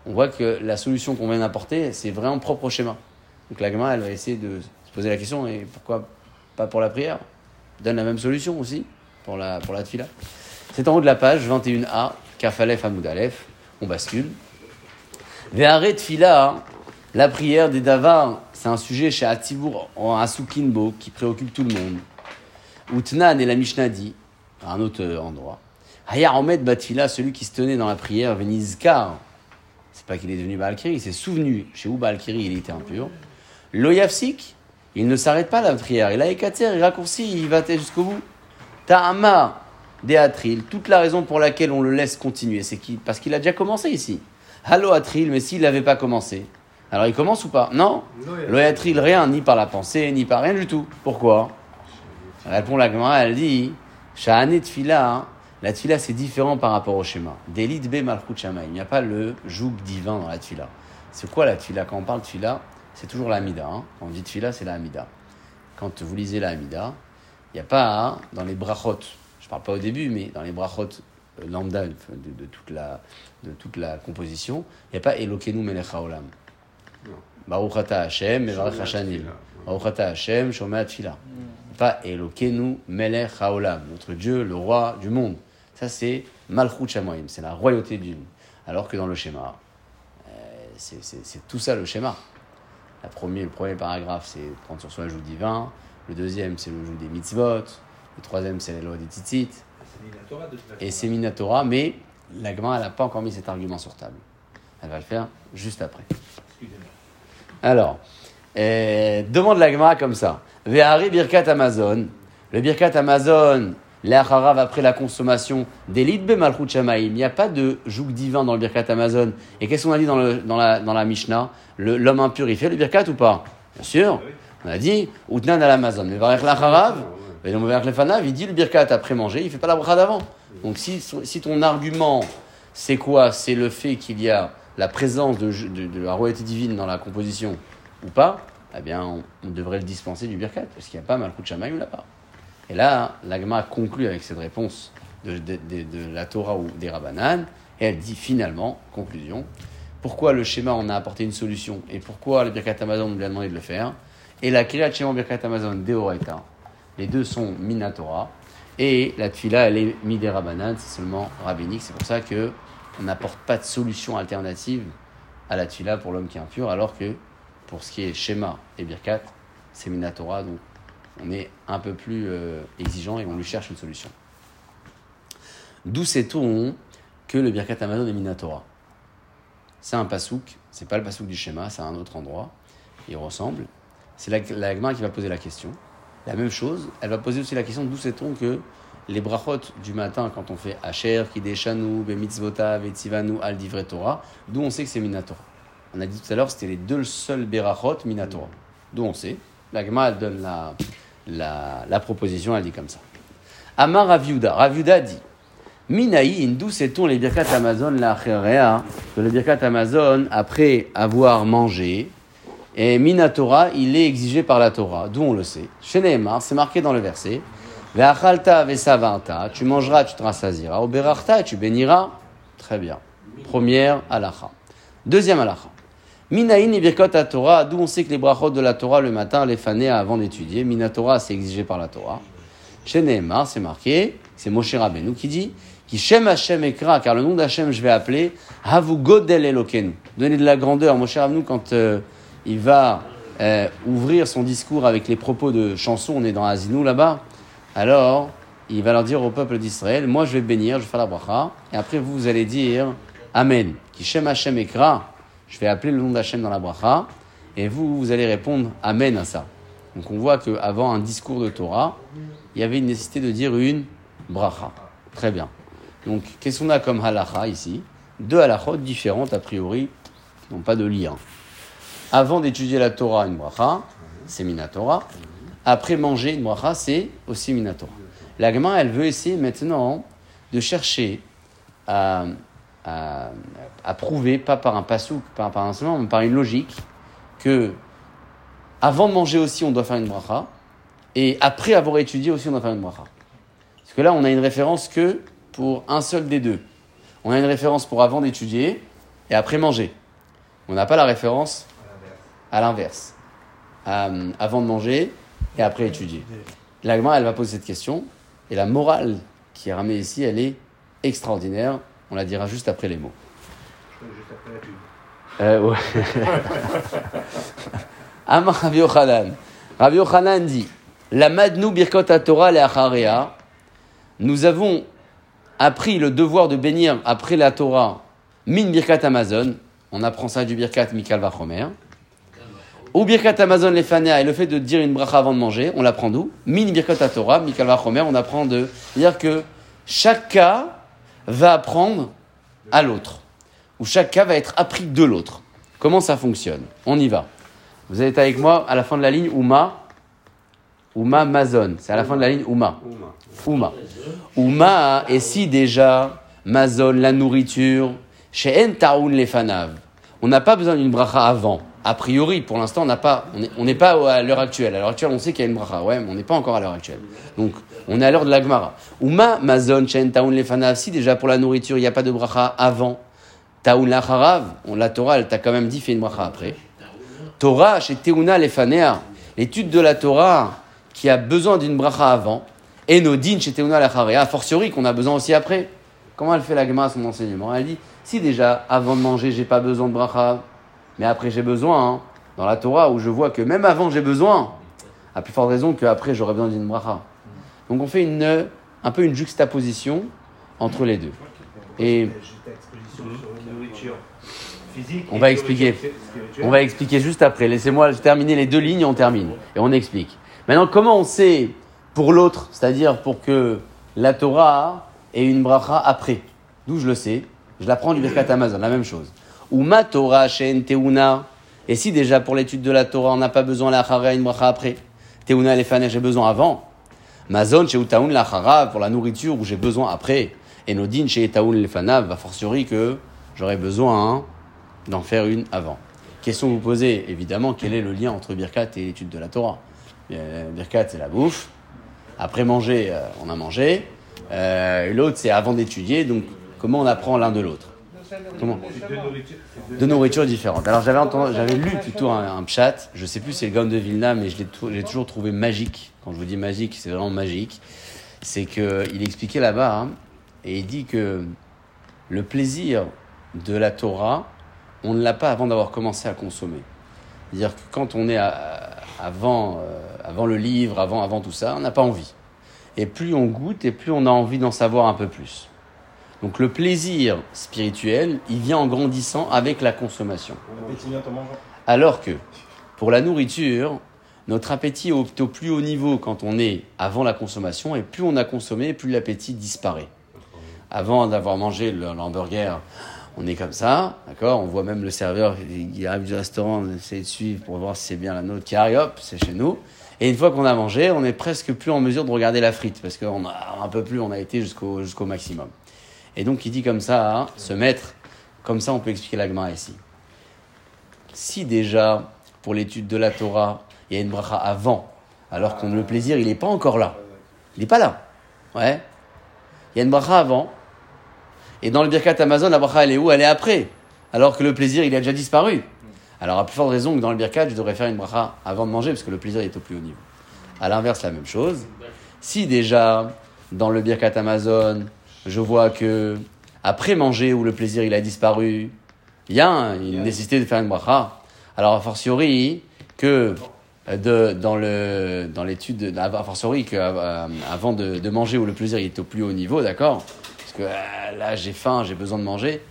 [0.05, 2.97] on voit que la solution qu'on vient d'apporter, c'est vraiment propre au schéma.
[3.49, 6.07] Donc la Gemara, elle va essayer de se poser la question, et pourquoi
[6.55, 7.19] pas pour la prière?
[7.83, 8.85] Donne la même solution aussi
[9.23, 10.05] pour la, pour la tfila.
[10.73, 13.45] C'est en haut de la page 21a, Kafalef Hamoud Aleph,
[13.81, 14.29] on bascule.
[15.53, 16.63] Ve'are tfila,
[17.13, 21.73] la prière des davars, c'est un sujet chez Atibour en Asukinbo qui préoccupe tout le
[21.73, 21.97] monde.
[22.93, 23.55] Utnan et la
[24.63, 25.59] à un autre endroit,
[26.07, 29.17] Haya Omed Batfila, celui qui se tenait dans la prière, Venizkar,
[29.93, 33.09] c'est pas qu'il est devenu Baal il s'est souvenu chez où Baal il était impur.
[33.73, 34.55] Loyafsik,
[34.95, 36.11] il ne s'arrête pas la prière.
[36.11, 38.21] Il a écater, il raccourcit, il va jusqu'au bout.
[38.91, 39.61] Ta'ama
[40.03, 43.33] des Atril, toute la raison pour laquelle on le laisse continuer, c'est qu'il, parce qu'il
[43.33, 44.19] a déjà commencé ici.
[44.65, 46.45] Hallo Atril, mais s'il n'avait pas commencé,
[46.91, 47.69] alors il commence ou pas?
[47.71, 48.03] Non
[48.49, 50.85] Loyatril, rien, ni par la pensée, ni par rien du tout.
[51.05, 51.51] Pourquoi?
[52.45, 53.71] Répond la Gemara, elle dit
[54.13, 55.25] Shahane Tfila,
[55.61, 57.37] la Tfila c'est différent par rapport au schéma.
[57.47, 58.35] Delit be malchut.
[58.43, 60.67] Il n'y a pas le joug divin dans la Tfila.
[61.13, 61.85] C'est quoi la Tfila?
[61.85, 62.59] Quand on parle de Tfila,
[62.93, 63.65] c'est toujours la Hamida.
[63.67, 63.85] hein.
[64.01, 65.07] Quand on dit Tfila, c'est la Hamida.
[65.77, 66.93] Quand vous lisez la Hamida,
[67.53, 68.99] il n'y a pas hein, dans les brachot,
[69.39, 70.89] je ne parle pas au début, mais dans les brachot
[71.39, 73.01] euh, lambda de, de toute, la,
[73.43, 76.25] de toute la composition, il n'y a pas Elokenu melech haolam.
[77.47, 79.25] Baruch ata Hashem, mevarech hashanim.
[79.65, 81.17] Baruch ata Hashem, shomea tfila.
[81.77, 85.35] Pas Elokenu melech haolam, notre Dieu, le roi du monde.
[85.75, 88.25] Ça, c'est Malchut Shamoim, c'est la royauté du monde.
[88.67, 89.55] Alors que dans le schéma,
[90.27, 90.31] euh,
[90.77, 92.15] c'est tout ça le schéma.
[93.01, 95.71] La premier, le premier paragraphe, c'est prendre sur soi le joug divin.
[96.09, 97.63] Le deuxième, c'est le joug des mitzvot.
[98.17, 99.47] Le troisième, c'est la loi des façon.
[100.79, 101.93] Et c'est Minatora, mais
[102.41, 104.15] la Gemara, elle n'a pas encore mis cet argument sur table.
[104.81, 106.03] Elle va le faire juste après.
[106.09, 106.89] Excusez-moi.
[107.63, 107.99] Alors,
[108.57, 110.41] euh, demande la Gemara comme ça.
[110.65, 112.07] Ve'ari birkat Amazon.
[112.51, 116.97] Le birkat Amazon, l'acharav après la consommation, d'élite be malchut shamaim.
[116.97, 119.33] Il n'y a pas de joug divin dans le birkat Amazon.
[119.59, 121.51] Et qu'est-ce qu'on a dit dans, le, dans, la, dans la Mishnah?
[121.77, 123.43] L'homme impur, il fait le birkat ou pas?
[123.75, 124.21] Bien sûr.
[124.65, 126.05] On a dit, utnan al Amazon.
[126.05, 127.03] Mais varech l'acharav,
[127.43, 130.19] varech il dit le birkat après manger, il fait pas la bracha d'avant.
[130.63, 132.21] Donc si, si ton argument,
[132.73, 133.31] c'est quoi?
[133.31, 136.85] C'est le fait qu'il y a la présence de, de- de la royauté divine dans
[136.85, 137.57] la composition
[138.05, 138.37] ou pas,
[138.77, 141.77] eh bien, on, devrait le dispenser du birkat, parce qu'il n'y a pas Malchut Shamaim
[141.77, 142.05] là-bas.
[142.69, 144.91] Et là, l'agma conclut avec cette réponse
[145.25, 147.45] de, de- de- de la Torah ou des Rabbanan,
[147.79, 149.43] et elle dit finalement, conclusion,
[150.01, 153.25] pourquoi le schéma, on a apporté une solution, et pourquoi le birkat Amazon, on lui
[153.25, 153.93] a demandé de le faire,
[154.41, 156.43] et la Kriyat Shema birkat Amazon, Deoraita,
[156.97, 158.29] les deux sont Minatora,
[158.79, 162.51] et la Tfila, elle est Midé Rabbanan, c'est seulement rabbinique, c'est pour ça que
[162.99, 164.83] on n'apporte pas de solution alternative
[165.49, 167.13] à la Tfila pour l'homme qui est impur, alors que
[167.67, 169.21] pour ce qui est schéma et birkat,
[169.73, 170.57] c'est Minatora, donc
[171.23, 174.09] on est un peu plus euh, exigeant et on lui cherche une solution.
[175.85, 176.75] D'où sait-on
[177.27, 178.63] que le birkat Amazon est Minatora?
[179.79, 182.51] C'est un pasouk, c'est pas le pasouk du schéma, c'est un autre endroit,
[183.09, 183.65] il ressemble.
[184.21, 185.71] C'est la, la qui va poser la question.
[186.27, 188.59] La même chose, elle va poser aussi la question d'où sait-on que
[189.09, 193.57] les brachot du matin quand on fait Asher, Kideshanu, Bemitzvota, Vetzivanu, Al
[193.87, 195.39] Torah, d'où on sait que c'est Minatora?
[195.97, 198.47] On a dit tout à l'heure, c'était les deux seuls berachot Minatora.
[198.93, 199.37] D'où on sait.
[199.73, 200.39] La Gemara, elle donne
[201.25, 202.99] la, la, proposition, elle dit comme ça.
[203.75, 204.53] Amar Raviuda.
[204.53, 205.17] Raviuda dit
[205.89, 212.11] Minaïn, d'où sait-on les birkat Amazon, la que le birkat Amazon, après avoir mangé,
[212.75, 215.67] et Minatora, il est exigé par la Torah, d'où on le sait.
[215.81, 217.41] Chez Nehemar, c'est marqué dans le verset
[219.53, 220.79] tu mangeras, tu te rassasiras.
[220.79, 222.09] Oberachta, tu béniras.
[222.57, 222.99] Très bien.
[223.43, 224.49] Première halacha.
[225.05, 225.69] Deuxième halacha.
[226.29, 229.45] Minaïn et birkot Torah, d'où on sait que les brachot de la Torah le matin,
[229.45, 230.63] les fanés avant d'étudier.
[230.63, 232.21] Minatora, c'est exigé par la Torah.
[232.85, 235.51] Chez Nehemar, c'est marqué, c'est Moshe Rabbeinu qui dit
[235.87, 238.31] qui Shem Hashem Ekra, car le nom d'Hachem je vais appeler
[238.63, 239.93] Havu Godel Elokenu.
[240.17, 240.95] Donnez de la grandeur.
[240.95, 241.99] Moshe Rabbeinu, quand euh,
[242.45, 243.03] il va
[243.39, 247.21] euh, ouvrir son discours avec les propos de chansons, on est dans Azinou là-bas,
[247.75, 248.29] alors
[248.69, 251.05] il va leur dire au peuple d'Israël Moi je vais bénir, je vais faire la
[251.05, 252.93] bracha, et après vous, allez dire
[253.33, 253.75] Amen.
[253.91, 255.13] Qui Shem Hashem Ekra,
[255.47, 257.07] je vais appeler le nom d'Hachem dans la bracha,
[257.57, 259.45] et vous, vous allez répondre Amen à ça.
[259.95, 261.97] Donc on voit qu'avant un discours de Torah,
[262.55, 263.85] il y avait une nécessité de dire une
[264.29, 264.71] bracha.
[265.13, 265.49] Très bien.
[266.05, 267.81] Donc qu'est-ce qu'on a comme halacha ici?
[268.19, 269.89] Deux halachot différentes a priori,
[270.51, 271.15] n'ont pas de lien.
[272.13, 273.83] Avant d'étudier la Torah, une bracha,
[274.25, 275.03] c'est Minatora.
[275.63, 277.91] Après manger une bracha, c'est aussi Minatora.
[278.37, 280.03] La Gemara, elle veut essayer maintenant
[280.51, 281.21] de chercher
[281.87, 282.25] à,
[283.97, 286.75] prouver, pas par un pasouk, pas par un instrument, mais par une logique,
[287.39, 287.71] que
[288.81, 290.47] avant de manger aussi, on doit faire une bracha,
[291.15, 293.03] et après avoir étudié aussi, on doit faire une bracha.
[293.77, 295.21] Parce que là, on a une référence que
[295.53, 296.59] pour un seul des deux.
[297.23, 298.83] On a une référence pour avant d'étudier
[299.29, 299.93] et après manger.
[300.67, 301.67] On n'a pas la référence
[302.51, 303.15] à l'inverse.
[303.87, 305.11] Euh, avant de manger
[305.57, 306.23] et après étudier.
[306.83, 308.03] L'agma, elle va poser cette question
[308.49, 309.17] et la morale
[309.53, 310.55] qui est ramenée ici, elle est
[311.03, 311.79] extraordinaire.
[312.11, 313.11] On la dira juste après les mots.
[314.01, 314.71] Juste après la pub.
[315.39, 315.77] Euh, ouais.
[318.27, 319.33] Amar Rabbi Yochanan.
[319.79, 320.67] Rabbi Yochanan dit
[321.11, 323.25] La madnu birkot Torah le
[324.19, 324.83] Nous avons
[325.57, 328.03] appris le devoir de bénir après la Torah
[328.45, 329.55] min birkat Amazon.
[329.91, 331.67] On apprend ça du birkat Mikal Vachomer.
[332.93, 335.81] Ou birkat Amazon les et le fait de dire une bracha avant de manger, on
[335.81, 336.29] l'apprend d'où?
[336.45, 339.43] Min birkat Torah, Mikal Vachomer, on apprend de dire que
[339.85, 340.65] chaque cas
[341.25, 342.09] va apprendre
[342.71, 343.21] à l'autre.
[343.79, 345.41] Ou chaque cas va être appris de l'autre.
[345.79, 346.61] Comment ça fonctionne?
[346.85, 347.25] On y va.
[347.89, 349.79] Vous êtes avec moi à la fin de la ligne Uma.
[350.95, 351.75] Uma Mazon.
[351.79, 352.79] C'est à la fin de la ligne Uma.
[353.47, 353.71] Uma.
[354.35, 357.91] Uma, et si déjà, Mazon, la nourriture,
[358.31, 359.71] chez Entaoun les fanav,
[360.21, 361.61] on n'a pas besoin d'une bracha avant.
[361.83, 362.85] A priori, pour l'instant,
[363.57, 364.75] on n'est pas à l'heure actuelle.
[364.75, 366.35] À l'heure actuelle, on sait qu'il y a une bracha, ouais, mais on n'est pas
[366.35, 366.99] encore à l'heure actuelle.
[367.37, 367.53] Donc,
[367.87, 368.75] on est à l'heure de la Gemara.
[369.01, 372.03] Uma, Mazon, chez Entaoun les fanav, si déjà pour la nourriture, il n'y a pas
[372.03, 372.99] de bracha avant.
[373.63, 376.55] Taoun la harav, on la Torah, elle t'a quand même dit, fais une bracha après.
[377.39, 379.01] Torah, chez Teuna les fanea,
[379.37, 380.53] l'étude de la Torah
[380.93, 382.43] qui a besoin d'une bracha avant,
[382.87, 385.69] et Nodin chez Teuna la Charea, a fortiori qu'on a besoin aussi après.
[386.15, 387.53] Comment elle fait la Gemara son enseignement?
[387.55, 390.43] Elle dit si déjà avant de manger j'ai pas besoin de bracha,
[391.01, 391.99] mais après j'ai besoin, hein,
[392.37, 394.51] dans la Torah où je vois que même avant j'ai besoin,
[395.15, 397.01] à plus forte raison qu'après j'aurai besoin d'une bracha.
[397.69, 398.45] Donc on fait une,
[398.83, 400.03] un peu une juxtaposition
[400.59, 401.11] entre les deux.
[401.79, 402.11] Et la.
[405.11, 405.73] On va expliquer.
[406.43, 407.47] On va expliquer juste après.
[407.47, 409.31] Laissez-moi terminer les deux lignes on termine.
[409.55, 410.15] Et on explique.
[410.47, 411.49] Maintenant, comment on sait
[411.95, 413.59] pour l'autre, c'est-à-dire pour que
[413.95, 416.21] la Torah ait une bracha après?
[416.67, 417.23] D'où je le sais?
[417.59, 419.11] Je l'apprends du Birkat Amazon, la même chose.
[419.51, 421.25] Ou ma Torah shen teuna.
[421.67, 424.23] Et si déjà pour l'étude de la Torah, on n'a pas besoin la chara une
[424.23, 424.75] bracha après
[425.25, 425.55] Teuna
[425.87, 426.67] j'ai besoin avant.
[427.29, 430.31] Mazon chez Utaoun la chara pour la nourriture où j'ai besoin après.
[430.67, 432.97] Et Nodin chez Etaoun les va fortiori que
[433.35, 434.23] j'aurais besoin hein,
[434.87, 435.77] d'en faire une avant.
[436.21, 439.27] Question que vous posez, évidemment, quel est le lien entre Birkat et l'étude de la
[439.27, 439.57] Torah?
[440.11, 441.49] Euh, Birkat, c'est la bouffe.
[442.19, 443.87] Après manger, euh, on a mangé.
[444.31, 446.03] Euh, L'autre, c'est avant d'étudier.
[446.05, 446.23] Donc,
[446.59, 447.70] comment on apprend l'un de l'autre?
[448.39, 448.59] Comment
[449.79, 450.67] de nourriture différente.
[450.67, 453.65] Alors j'avais entendu, j'avais lu plutôt un, un pshat, je sais plus c'est le Gaon
[453.65, 454.37] de Vilna, mais je
[454.69, 455.91] l'ai toujours trouvé magique.
[456.03, 457.61] Quand je vous dis magique, c'est vraiment magique.
[458.21, 459.89] C'est que il expliquait là-bas hein,
[460.43, 461.23] et il dit que
[462.09, 462.85] le plaisir
[463.33, 464.27] de la Torah,
[464.83, 466.61] on ne l'a pas avant d'avoir commencé à consommer.
[467.31, 471.55] C'est-à-dire que quand on est à- avant, euh, avant le livre, avant, avant tout ça,
[471.57, 472.13] on n'a pas envie.
[472.77, 475.47] Et plus on goûte, et plus on a envie d'en savoir un peu plus.
[476.21, 480.35] Donc le plaisir spirituel, il vient en grandissant avec la consommation.
[481.65, 482.11] Alors que
[482.77, 483.79] pour la nourriture,
[484.27, 488.03] notre appétit est au, plus haut niveau quand on est avant la consommation, et plus
[488.03, 489.87] on a consommé, plus l'appétit disparaît.
[490.69, 492.59] Avant d'avoir mangé l'hamburger,
[493.17, 494.39] on est comme ça, d'accord?
[494.39, 497.57] On voit même le serveur, il il arrive du restaurant, on essaie de suivre pour
[497.57, 499.57] voir si c'est bien la nôtre qui arrive, hop, c'est chez nous.
[499.99, 502.51] Et une fois qu'on a mangé, on est presque plus en mesure de regarder la
[502.51, 505.47] frite, parce qu'on a un peu plus, on a été jusqu'au jusqu'au maximum.
[506.15, 507.93] Et donc, il dit comme ça, hein, se mettre,
[508.43, 509.75] comme ça, on peut expliquer l'agma ici.
[511.13, 514.91] Si déjà, pour l'étude de la Torah, il y a une bracha avant,
[515.31, 516.95] alors qu'on le plaisir, il n'est pas encore là.
[517.55, 518.01] Il n'est pas là.
[518.55, 518.81] Ouais.
[519.73, 520.51] Il y a une bracha avant.
[521.61, 523.11] Et dans le Birkat Amazon, la bracha, elle est où?
[523.11, 523.69] Elle est après.
[524.13, 525.63] Alors que le plaisir, il a déjà disparu.
[526.19, 528.65] Alors, à plus forte raison que dans le Birkat, je devrais faire une bracha avant
[528.65, 529.97] de manger, parce que le plaisir est au plus haut niveau.
[530.59, 531.65] À l'inverse, la même chose.
[532.19, 533.11] Si déjà,
[533.51, 534.85] dans le Birkat Amazon,
[535.25, 536.17] je vois que
[536.63, 538.69] après manger, où le plaisir, il a disparu,
[539.29, 541.19] il y a un- une nécessité de faire une bracha.
[541.57, 542.61] Alors, a fortiori,
[542.97, 543.35] que
[543.89, 548.37] euh, de, dans le dans l'étude, de- a fortiori que euh, avant de, de manger
[548.37, 550.03] où le plaisir il est au plus haut niveau, d'accord?
[550.37, 552.61] Parce que euh, là j'ai faim, j'ai besoin de manger.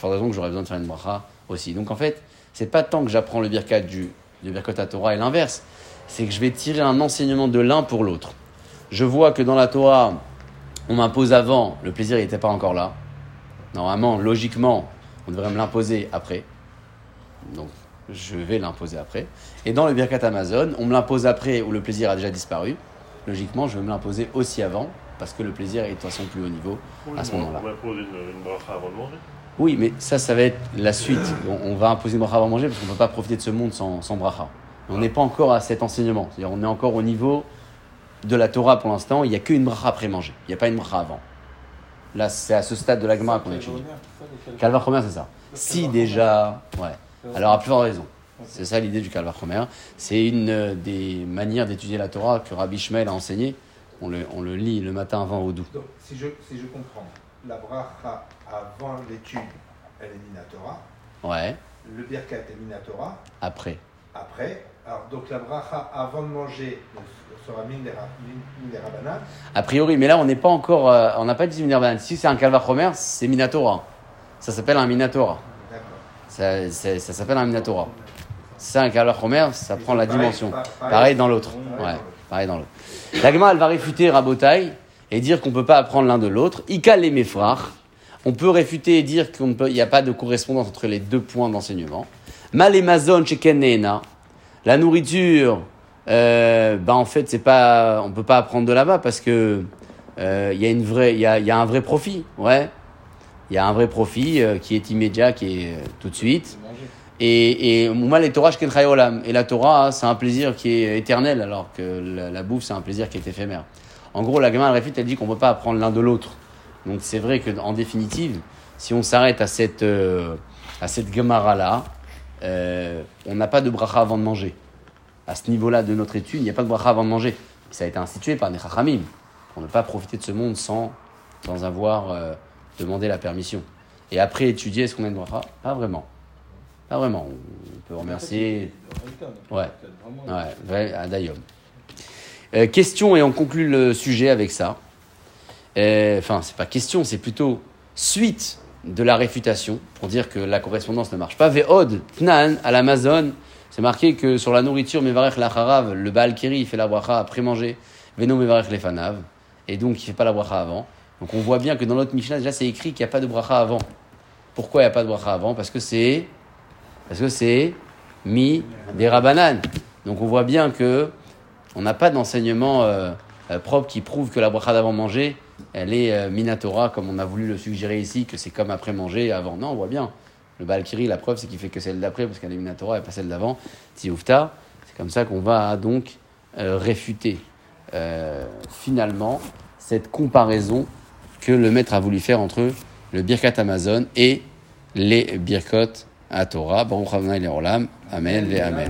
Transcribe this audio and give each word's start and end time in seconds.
Pour 0.00 0.10
raison 0.10 0.28
que 0.28 0.34
j'aurais 0.34 0.48
besoin 0.48 0.62
de 0.62 0.68
faire 0.68 0.76
une 0.78 0.86
bracha 0.86 1.22
aussi. 1.48 1.72
Donc 1.74 1.90
en 1.90 1.96
fait, 1.96 2.22
c'est 2.52 2.70
pas 2.70 2.82
tant 2.82 3.04
que 3.04 3.10
j'apprends 3.10 3.40
le 3.40 3.48
birkat 3.48 3.80
du 3.80 4.10
du 4.42 4.50
birkat 4.50 4.74
à 4.78 4.86
Torah 4.86 5.14
et 5.14 5.16
l'inverse, 5.16 5.62
c'est 6.08 6.24
que 6.24 6.32
je 6.32 6.40
vais 6.40 6.50
tirer 6.50 6.80
un 6.80 7.00
enseignement 7.00 7.46
de 7.48 7.60
l'un 7.60 7.82
pour 7.84 8.02
l'autre. 8.02 8.32
Je 8.90 9.04
vois 9.04 9.30
que 9.32 9.40
dans 9.42 9.54
la 9.54 9.68
Torah, 9.68 10.14
on 10.88 10.94
m'impose 10.94 11.32
avant, 11.32 11.78
le 11.82 11.92
plaisir 11.92 12.16
n'était 12.16 12.38
pas 12.38 12.48
encore 12.48 12.74
là. 12.74 12.92
Normalement, 13.74 14.18
logiquement, 14.18 14.88
on 15.26 15.30
devrait 15.30 15.50
me 15.50 15.56
l'imposer 15.56 16.08
après. 16.12 16.44
Donc, 17.54 17.68
je 18.12 18.36
vais 18.36 18.58
l'imposer 18.58 18.98
après. 18.98 19.26
Et 19.64 19.72
dans 19.72 19.86
le 19.86 19.94
Birkat 19.94 20.26
Amazon, 20.26 20.72
on 20.78 20.86
me 20.86 20.92
l'impose 20.92 21.26
après 21.26 21.62
où 21.62 21.70
le 21.70 21.80
plaisir 21.80 22.10
a 22.10 22.16
déjà 22.16 22.30
disparu. 22.30 22.76
Logiquement, 23.26 23.68
je 23.68 23.78
vais 23.78 23.84
me 23.84 23.88
l'imposer 23.88 24.28
aussi 24.34 24.62
avant, 24.62 24.88
parce 25.18 25.32
que 25.32 25.42
le 25.42 25.52
plaisir 25.52 25.84
est 25.84 25.90
de 25.90 25.94
toute 25.94 26.02
façon 26.02 26.24
plus 26.24 26.44
haut 26.44 26.48
niveau. 26.48 26.78
À 27.16 27.24
ce 27.24 27.32
moment-là. 27.32 27.60
On 27.64 27.68
impose 27.68 27.98
une, 27.98 28.36
une 28.36 28.42
bracha 28.42 28.74
avant 28.74 28.90
de 28.90 28.94
manger. 28.94 29.16
Oui, 29.58 29.76
mais 29.78 29.92
ça, 29.98 30.18
ça 30.18 30.34
va 30.34 30.42
être 30.42 30.58
la 30.76 30.92
suite. 30.92 31.34
On, 31.48 31.70
on 31.70 31.76
va 31.76 31.90
imposer 31.90 32.14
une 32.14 32.20
bracha 32.20 32.36
avant 32.36 32.46
de 32.46 32.50
manger, 32.50 32.66
parce 32.66 32.80
qu'on 32.80 32.86
ne 32.86 32.90
peut 32.92 32.98
pas 32.98 33.08
profiter 33.08 33.36
de 33.36 33.42
ce 33.42 33.50
monde 33.50 33.72
sans, 33.72 34.02
sans 34.02 34.16
bracha. 34.16 34.48
On 34.90 34.98
n'est 34.98 35.08
pas 35.08 35.20
encore 35.20 35.52
à 35.52 35.60
cet 35.60 35.82
enseignement. 35.82 36.28
C'est-à-dire, 36.30 36.52
on 36.52 36.62
est 36.62 36.66
encore 36.66 36.94
au 36.94 37.02
niveau 37.02 37.44
de 38.24 38.36
la 38.36 38.48
Torah 38.48 38.78
pour 38.78 38.90
l'instant. 38.90 39.24
Il 39.24 39.30
n'y 39.30 39.36
a 39.36 39.40
qu'une 39.40 39.64
bracha 39.64 39.88
après 39.88 40.08
manger. 40.08 40.32
Il 40.46 40.50
n'y 40.50 40.54
a 40.54 40.56
pas 40.56 40.68
une 40.68 40.76
bracha 40.76 41.00
avant. 41.00 41.20
Là, 42.14 42.28
c'est 42.28 42.54
à 42.54 42.62
ce 42.62 42.76
stade 42.76 43.00
de 43.00 43.06
la 43.06 43.16
Gemara 43.16 43.40
qu'on 43.40 43.52
étudie. 43.52 43.82
Calva 44.58 44.80
Chomer, 44.80 45.00
c'est 45.02 45.14
ça. 45.14 45.28
Si 45.54 45.88
déjà, 45.88 46.62
ouais. 46.78 46.92
Alors, 47.34 47.52
à 47.52 47.58
plus 47.58 47.68
forte 47.68 47.84
raison. 47.84 48.06
C'est 48.44 48.64
ça 48.64 48.80
l'idée 48.80 49.00
du 49.00 49.08
Calva 49.08 49.32
Chomer. 49.38 49.64
C'est 49.96 50.26
une 50.26 50.50
euh, 50.50 50.74
des 50.74 51.24
manières 51.24 51.66
d'étudier 51.66 51.96
la 51.96 52.08
Torah 52.08 52.40
que 52.40 52.54
Rabbi 52.54 52.76
Shmuel 52.78 53.08
a 53.08 53.12
enseigné. 53.12 53.54
On 54.00 54.08
le, 54.08 54.26
on 54.34 54.42
le 54.42 54.56
lit 54.56 54.80
le 54.80 54.92
matin 54.92 55.22
avant 55.22 55.40
au 55.42 55.52
doux. 55.52 55.64
Donc, 55.72 55.84
si 56.02 56.16
je, 56.18 56.26
si 56.48 56.58
je 56.58 56.66
comprends, 56.66 57.06
la 57.46 57.56
bracha 57.56 58.26
avant 58.48 58.96
l'étude, 59.08 59.38
elle 60.00 60.08
est 60.08 60.20
Minatora. 60.28 60.80
Ouais. 61.22 61.56
Le 61.96 62.02
birkat 62.02 62.36
est 62.36 62.56
Minatora. 62.60 63.16
Après. 63.40 63.78
Après, 64.14 64.64
alors 64.86 65.04
donc 65.10 65.30
la 65.30 65.38
bracha 65.38 65.90
avant 65.94 66.22
de 66.22 66.28
manger 66.28 66.82
sera. 67.46 67.62
A 69.54 69.62
priori, 69.62 69.96
mais 69.96 70.06
là, 70.06 70.16
on 70.18 70.24
n'est 70.24 70.36
pas 70.36 70.48
encore. 70.48 70.90
euh, 70.90 71.10
on 71.18 71.24
n'a 71.24 71.34
pas 71.34 71.46
dit 71.48 71.60
Minervan. 71.62 71.98
Si 71.98 72.16
c'est 72.16 72.28
un 72.28 72.36
Calva 72.36 72.62
Chomer, 72.64 72.90
c'est 72.94 73.26
Minatora. 73.26 73.84
Ça 74.38 74.52
s'appelle 74.52 74.76
un 74.76 74.86
Minatora. 74.86 75.40
D'accord. 75.70 75.86
Ça, 76.28 77.12
s'appelle 77.12 77.38
un 77.38 77.46
Minatora. 77.46 77.88
C'est 78.58 78.78
un 78.78 78.90
Calva 78.90 79.14
Chomer, 79.18 79.48
ça 79.52 79.76
prend 79.76 79.94
la 79.94 80.06
Pareil, 80.06 80.20
dimension. 80.20 80.50
pa- 80.50 80.62
Pareil 80.88 81.16
dans 81.16 81.26
l'autre. 81.26 81.50
Ouais, 81.80 81.96
pareil 82.30 82.46
dans 82.46 82.58
l'autre. 82.58 82.68
L'agma, 83.22 83.50
elle 83.50 83.58
va 83.58 83.66
réfuter 83.66 84.08
Rabotai 84.10 84.72
et 85.10 85.20
dire 85.20 85.40
qu'on 85.40 85.48
ne 85.50 85.54
peut 85.54 85.66
pas 85.66 85.78
apprendre 85.78 86.06
l'un 86.06 86.18
de 86.18 86.28
l'autre. 86.28 86.62
Ikal 86.68 87.00
les 87.00 87.10
méfrars. 87.10 87.70
On 88.24 88.32
peut 88.32 88.50
réfuter 88.50 88.98
et 88.98 89.02
dire 89.02 89.32
qu'il 89.32 89.46
n'y 89.56 89.80
a 89.80 89.86
pas 89.86 90.02
de 90.02 90.12
correspondance 90.12 90.68
entre 90.68 90.86
les 90.86 91.00
deux 91.00 91.20
points 91.20 91.48
d'enseignement. 91.48 92.06
Malémazon 92.52 93.24
chez 93.24 93.36
Kenena. 93.36 94.00
La 94.64 94.76
nourriture, 94.76 95.62
euh, 96.08 96.76
bah 96.76 96.94
en 96.94 97.04
fait, 97.04 97.28
c'est 97.28 97.38
pas, 97.38 98.02
on 98.04 98.12
peut 98.12 98.22
pas 98.22 98.38
apprendre 98.38 98.66
de 98.66 98.72
là-bas 98.72 98.98
parce 98.98 99.20
que 99.20 99.64
euh, 100.18 100.50
il 100.54 100.60
y 100.60 100.66
a 100.66 100.70
une 100.70 100.84
vraie, 100.84 101.14
il 101.14 101.20
y 101.20 101.26
a, 101.26 101.38
y 101.38 101.50
a 101.50 101.58
un 101.58 101.64
vrai 101.64 101.80
profit, 101.80 102.24
ouais. 102.38 102.68
Il 103.50 103.54
y 103.54 103.58
a 103.58 103.66
un 103.66 103.72
vrai 103.72 103.88
profit 103.88 104.40
euh, 104.40 104.58
qui 104.58 104.76
est 104.76 104.88
immédiat, 104.90 105.32
qui 105.32 105.64
est 105.64 105.66
euh, 105.72 105.84
tout 106.00 106.08
de 106.08 106.14
suite. 106.14 106.58
Et, 107.20 107.84
et 107.84 107.88
les 107.92 108.32
Torah. 108.32 108.50
Et 109.24 109.32
la 109.32 109.44
Torah, 109.44 109.92
c'est 109.92 110.06
un 110.06 110.14
plaisir 110.14 110.56
qui 110.56 110.70
est 110.70 110.96
éternel, 110.98 111.42
alors 111.42 111.68
que 111.76 112.00
la, 112.02 112.30
la 112.30 112.42
bouffe, 112.42 112.62
c'est 112.62 112.72
un 112.72 112.80
plaisir 112.80 113.08
qui 113.08 113.18
est 113.18 113.26
éphémère. 113.26 113.64
En 114.14 114.22
gros, 114.22 114.40
la 114.40 114.52
Gemara 114.52 114.68
elle 114.68 114.74
réfute, 114.74 114.96
elle 114.98 115.06
dit 115.06 115.16
qu'on 115.16 115.26
ne 115.26 115.34
peut 115.34 115.38
pas 115.38 115.50
apprendre 115.50 115.78
l'un 115.80 115.90
de 115.90 116.00
l'autre. 116.00 116.30
Donc 116.86 116.98
c'est 117.00 117.18
vrai 117.18 117.40
qu'en 117.40 117.72
définitive, 117.72 118.38
si 118.78 118.94
on 118.94 119.02
s'arrête 119.02 119.40
à 119.40 119.46
cette, 119.46 119.82
euh, 119.82 120.36
à 120.80 120.88
cette 120.88 121.12
Gemara-là, 121.12 121.84
euh, 122.42 123.02
on 123.26 123.34
n'a 123.34 123.46
pas 123.46 123.60
de 123.60 123.70
bracha 123.70 124.00
avant 124.00 124.18
de 124.18 124.22
manger. 124.22 124.54
À 125.26 125.34
ce 125.34 125.50
niveau-là 125.50 125.82
de 125.82 125.94
notre 125.94 126.16
étude, 126.16 126.40
il 126.40 126.44
n'y 126.44 126.50
a 126.50 126.52
pas 126.52 126.62
de 126.62 126.68
bracha 126.68 126.90
avant 126.90 127.04
de 127.04 127.08
manger. 127.08 127.36
Ça 127.70 127.84
a 127.84 127.86
été 127.86 127.98
institué 127.98 128.36
par 128.36 128.50
des 128.50 128.58
chachamim, 128.58 129.00
pour 129.54 129.62
ne 129.62 129.68
pas 129.68 129.82
profiter 129.82 130.16
de 130.16 130.22
ce 130.22 130.32
monde 130.32 130.56
sans, 130.56 130.92
sans 131.46 131.64
avoir 131.64 132.10
euh, 132.10 132.34
demandé 132.78 133.08
la 133.08 133.18
permission. 133.18 133.62
Et 134.10 134.20
après 134.20 134.48
étudier, 134.48 134.84
est-ce 134.84 134.94
qu'on 134.94 135.04
a 135.04 135.08
une 135.08 135.14
bracha? 135.14 135.40
Pas 135.62 135.74
vraiment. 135.74 136.06
Pas 136.88 136.98
vraiment. 136.98 137.26
On 137.28 137.80
peut 137.88 137.96
remercier. 137.96 138.72
Ouais. 139.50 139.68
Ouais, 140.68 140.92
à 140.92 141.06
Dayom. 141.06 141.36
Euh, 142.54 142.66
question, 142.66 143.16
et 143.16 143.22
on 143.22 143.32
conclut 143.32 143.68
le 143.68 143.94
sujet 143.94 144.28
avec 144.28 144.50
ça. 144.50 144.76
Enfin, 145.74 146.42
c'est 146.42 146.56
pas 146.56 146.66
question, 146.66 147.02
c'est 147.04 147.16
plutôt 147.16 147.62
suite 147.94 148.58
de 148.84 149.02
la 149.02 149.16
réfutation, 149.16 149.78
pour 149.94 150.08
dire 150.08 150.28
que 150.28 150.38
la 150.38 150.60
correspondance 150.60 151.12
ne 151.12 151.16
marche 151.16 151.36
pas. 151.36 151.48
Ve'od, 151.48 152.00
Tnan, 152.18 152.56
à 152.64 152.70
l'Amazon, 152.72 153.32
c'est 153.70 153.82
marqué 153.82 154.14
que 154.14 154.36
sur 154.36 154.52
la 154.52 154.62
nourriture, 154.62 155.02
Mevarech 155.02 155.36
l'acharav, 155.36 155.94
le 155.94 156.10
Baal 156.10 156.34
Keri, 156.34 156.60
il 156.60 156.66
fait 156.66 156.76
la 156.76 156.88
bracha 156.88 157.18
après 157.18 157.42
manger. 157.42 157.76
Veno 158.18 158.36
Mevarech 158.36 158.70
lefanav, 158.70 159.16
et 159.68 159.76
donc 159.76 160.02
il 160.02 160.04
fait 160.04 160.12
pas 160.12 160.24
la 160.24 160.32
bracha 160.32 160.60
avant. 160.60 160.86
Donc 161.20 161.32
on 161.34 161.40
voit 161.40 161.58
bien 161.58 161.76
que 161.76 161.84
dans 161.84 161.94
notre 161.94 162.14
Mishnah, 162.14 162.38
déjà 162.38 162.52
c'est 162.52 162.66
écrit 162.66 162.92
qu'il 162.92 163.04
n'y 163.04 163.08
a 163.08 163.12
pas 163.12 163.20
de 163.20 163.26
bracha 163.26 163.58
avant. 163.58 163.78
Pourquoi 164.54 164.82
il 164.82 164.84
n'y 164.84 164.88
a 164.88 164.90
pas 164.90 165.02
de 165.02 165.08
bracha 165.08 165.32
avant? 165.32 165.54
Parce 165.54 165.70
que 165.70 165.78
c'est 165.78 166.26
parce 167.08 167.20
que 167.20 167.28
c'est 167.28 167.72
mi 168.26 168.64
des 168.94 169.08
rabanan. 169.08 169.60
Donc 170.04 170.20
on 170.20 170.26
voit 170.26 170.44
bien 170.44 170.70
que 170.70 171.10
on 171.74 171.82
n'a 171.82 171.94
pas 171.94 172.10
d'enseignement 172.10 172.82
euh, 172.82 173.12
euh, 173.50 173.58
propre 173.58 173.86
qui 173.86 174.02
prouve 174.02 174.30
que 174.30 174.40
la 174.40 174.50
bracha 174.50 174.72
d'avant 174.72 174.92
manger, 174.92 175.36
elle 175.72 175.92
est 175.92 176.12
euh, 176.12 176.30
minatora, 176.30 176.90
comme 176.90 177.08
on 177.08 177.18
a 177.18 177.24
voulu 177.24 177.46
le 177.46 177.56
suggérer 177.56 178.00
ici, 178.00 178.24
que 178.24 178.36
c'est 178.36 178.50
comme 178.50 178.70
après 178.70 178.92
manger 178.92 179.26
et 179.26 179.32
avant. 179.32 179.56
Non, 179.56 179.70
on 179.70 179.74
voit 179.74 179.88
bien. 179.88 180.10
Le 180.58 180.64
Balkiri, 180.64 181.06
la 181.06 181.16
preuve, 181.16 181.38
c'est 181.38 181.46
qu'il 181.46 181.58
fait 181.58 181.68
que 181.68 181.80
celle 181.80 182.00
d'après, 182.00 182.26
parce 182.26 182.38
qu'elle 182.38 182.52
est 182.52 182.56
minatora 182.56 182.98
et 182.98 183.02
pas 183.02 183.10
celle 183.10 183.28
d'avant. 183.28 183.58
Tioufta, 183.96 184.54
c'est 184.86 184.96
comme 184.96 185.10
ça 185.10 185.24
qu'on 185.24 185.40
va 185.40 185.76
donc 185.76 186.16
euh, 186.58 186.76
réfuter 186.76 187.38
euh, 187.94 188.46
finalement 188.70 189.40
cette 189.78 190.10
comparaison 190.10 190.86
que 191.40 191.52
le 191.52 191.70
maître 191.70 191.94
a 191.94 192.00
voulu 192.00 192.20
faire 192.20 192.40
entre 192.40 192.70
le 193.12 193.22
Birkat 193.22 193.54
Amazon 193.56 194.06
et 194.16 194.42
les 194.94 195.38
Birkot 195.38 196.06
à 196.30 196.46
Torah. 196.46 196.84
Baruch. 196.84 197.12
Amen 197.12 197.42
et 197.42 198.60
Amen. 198.60 198.80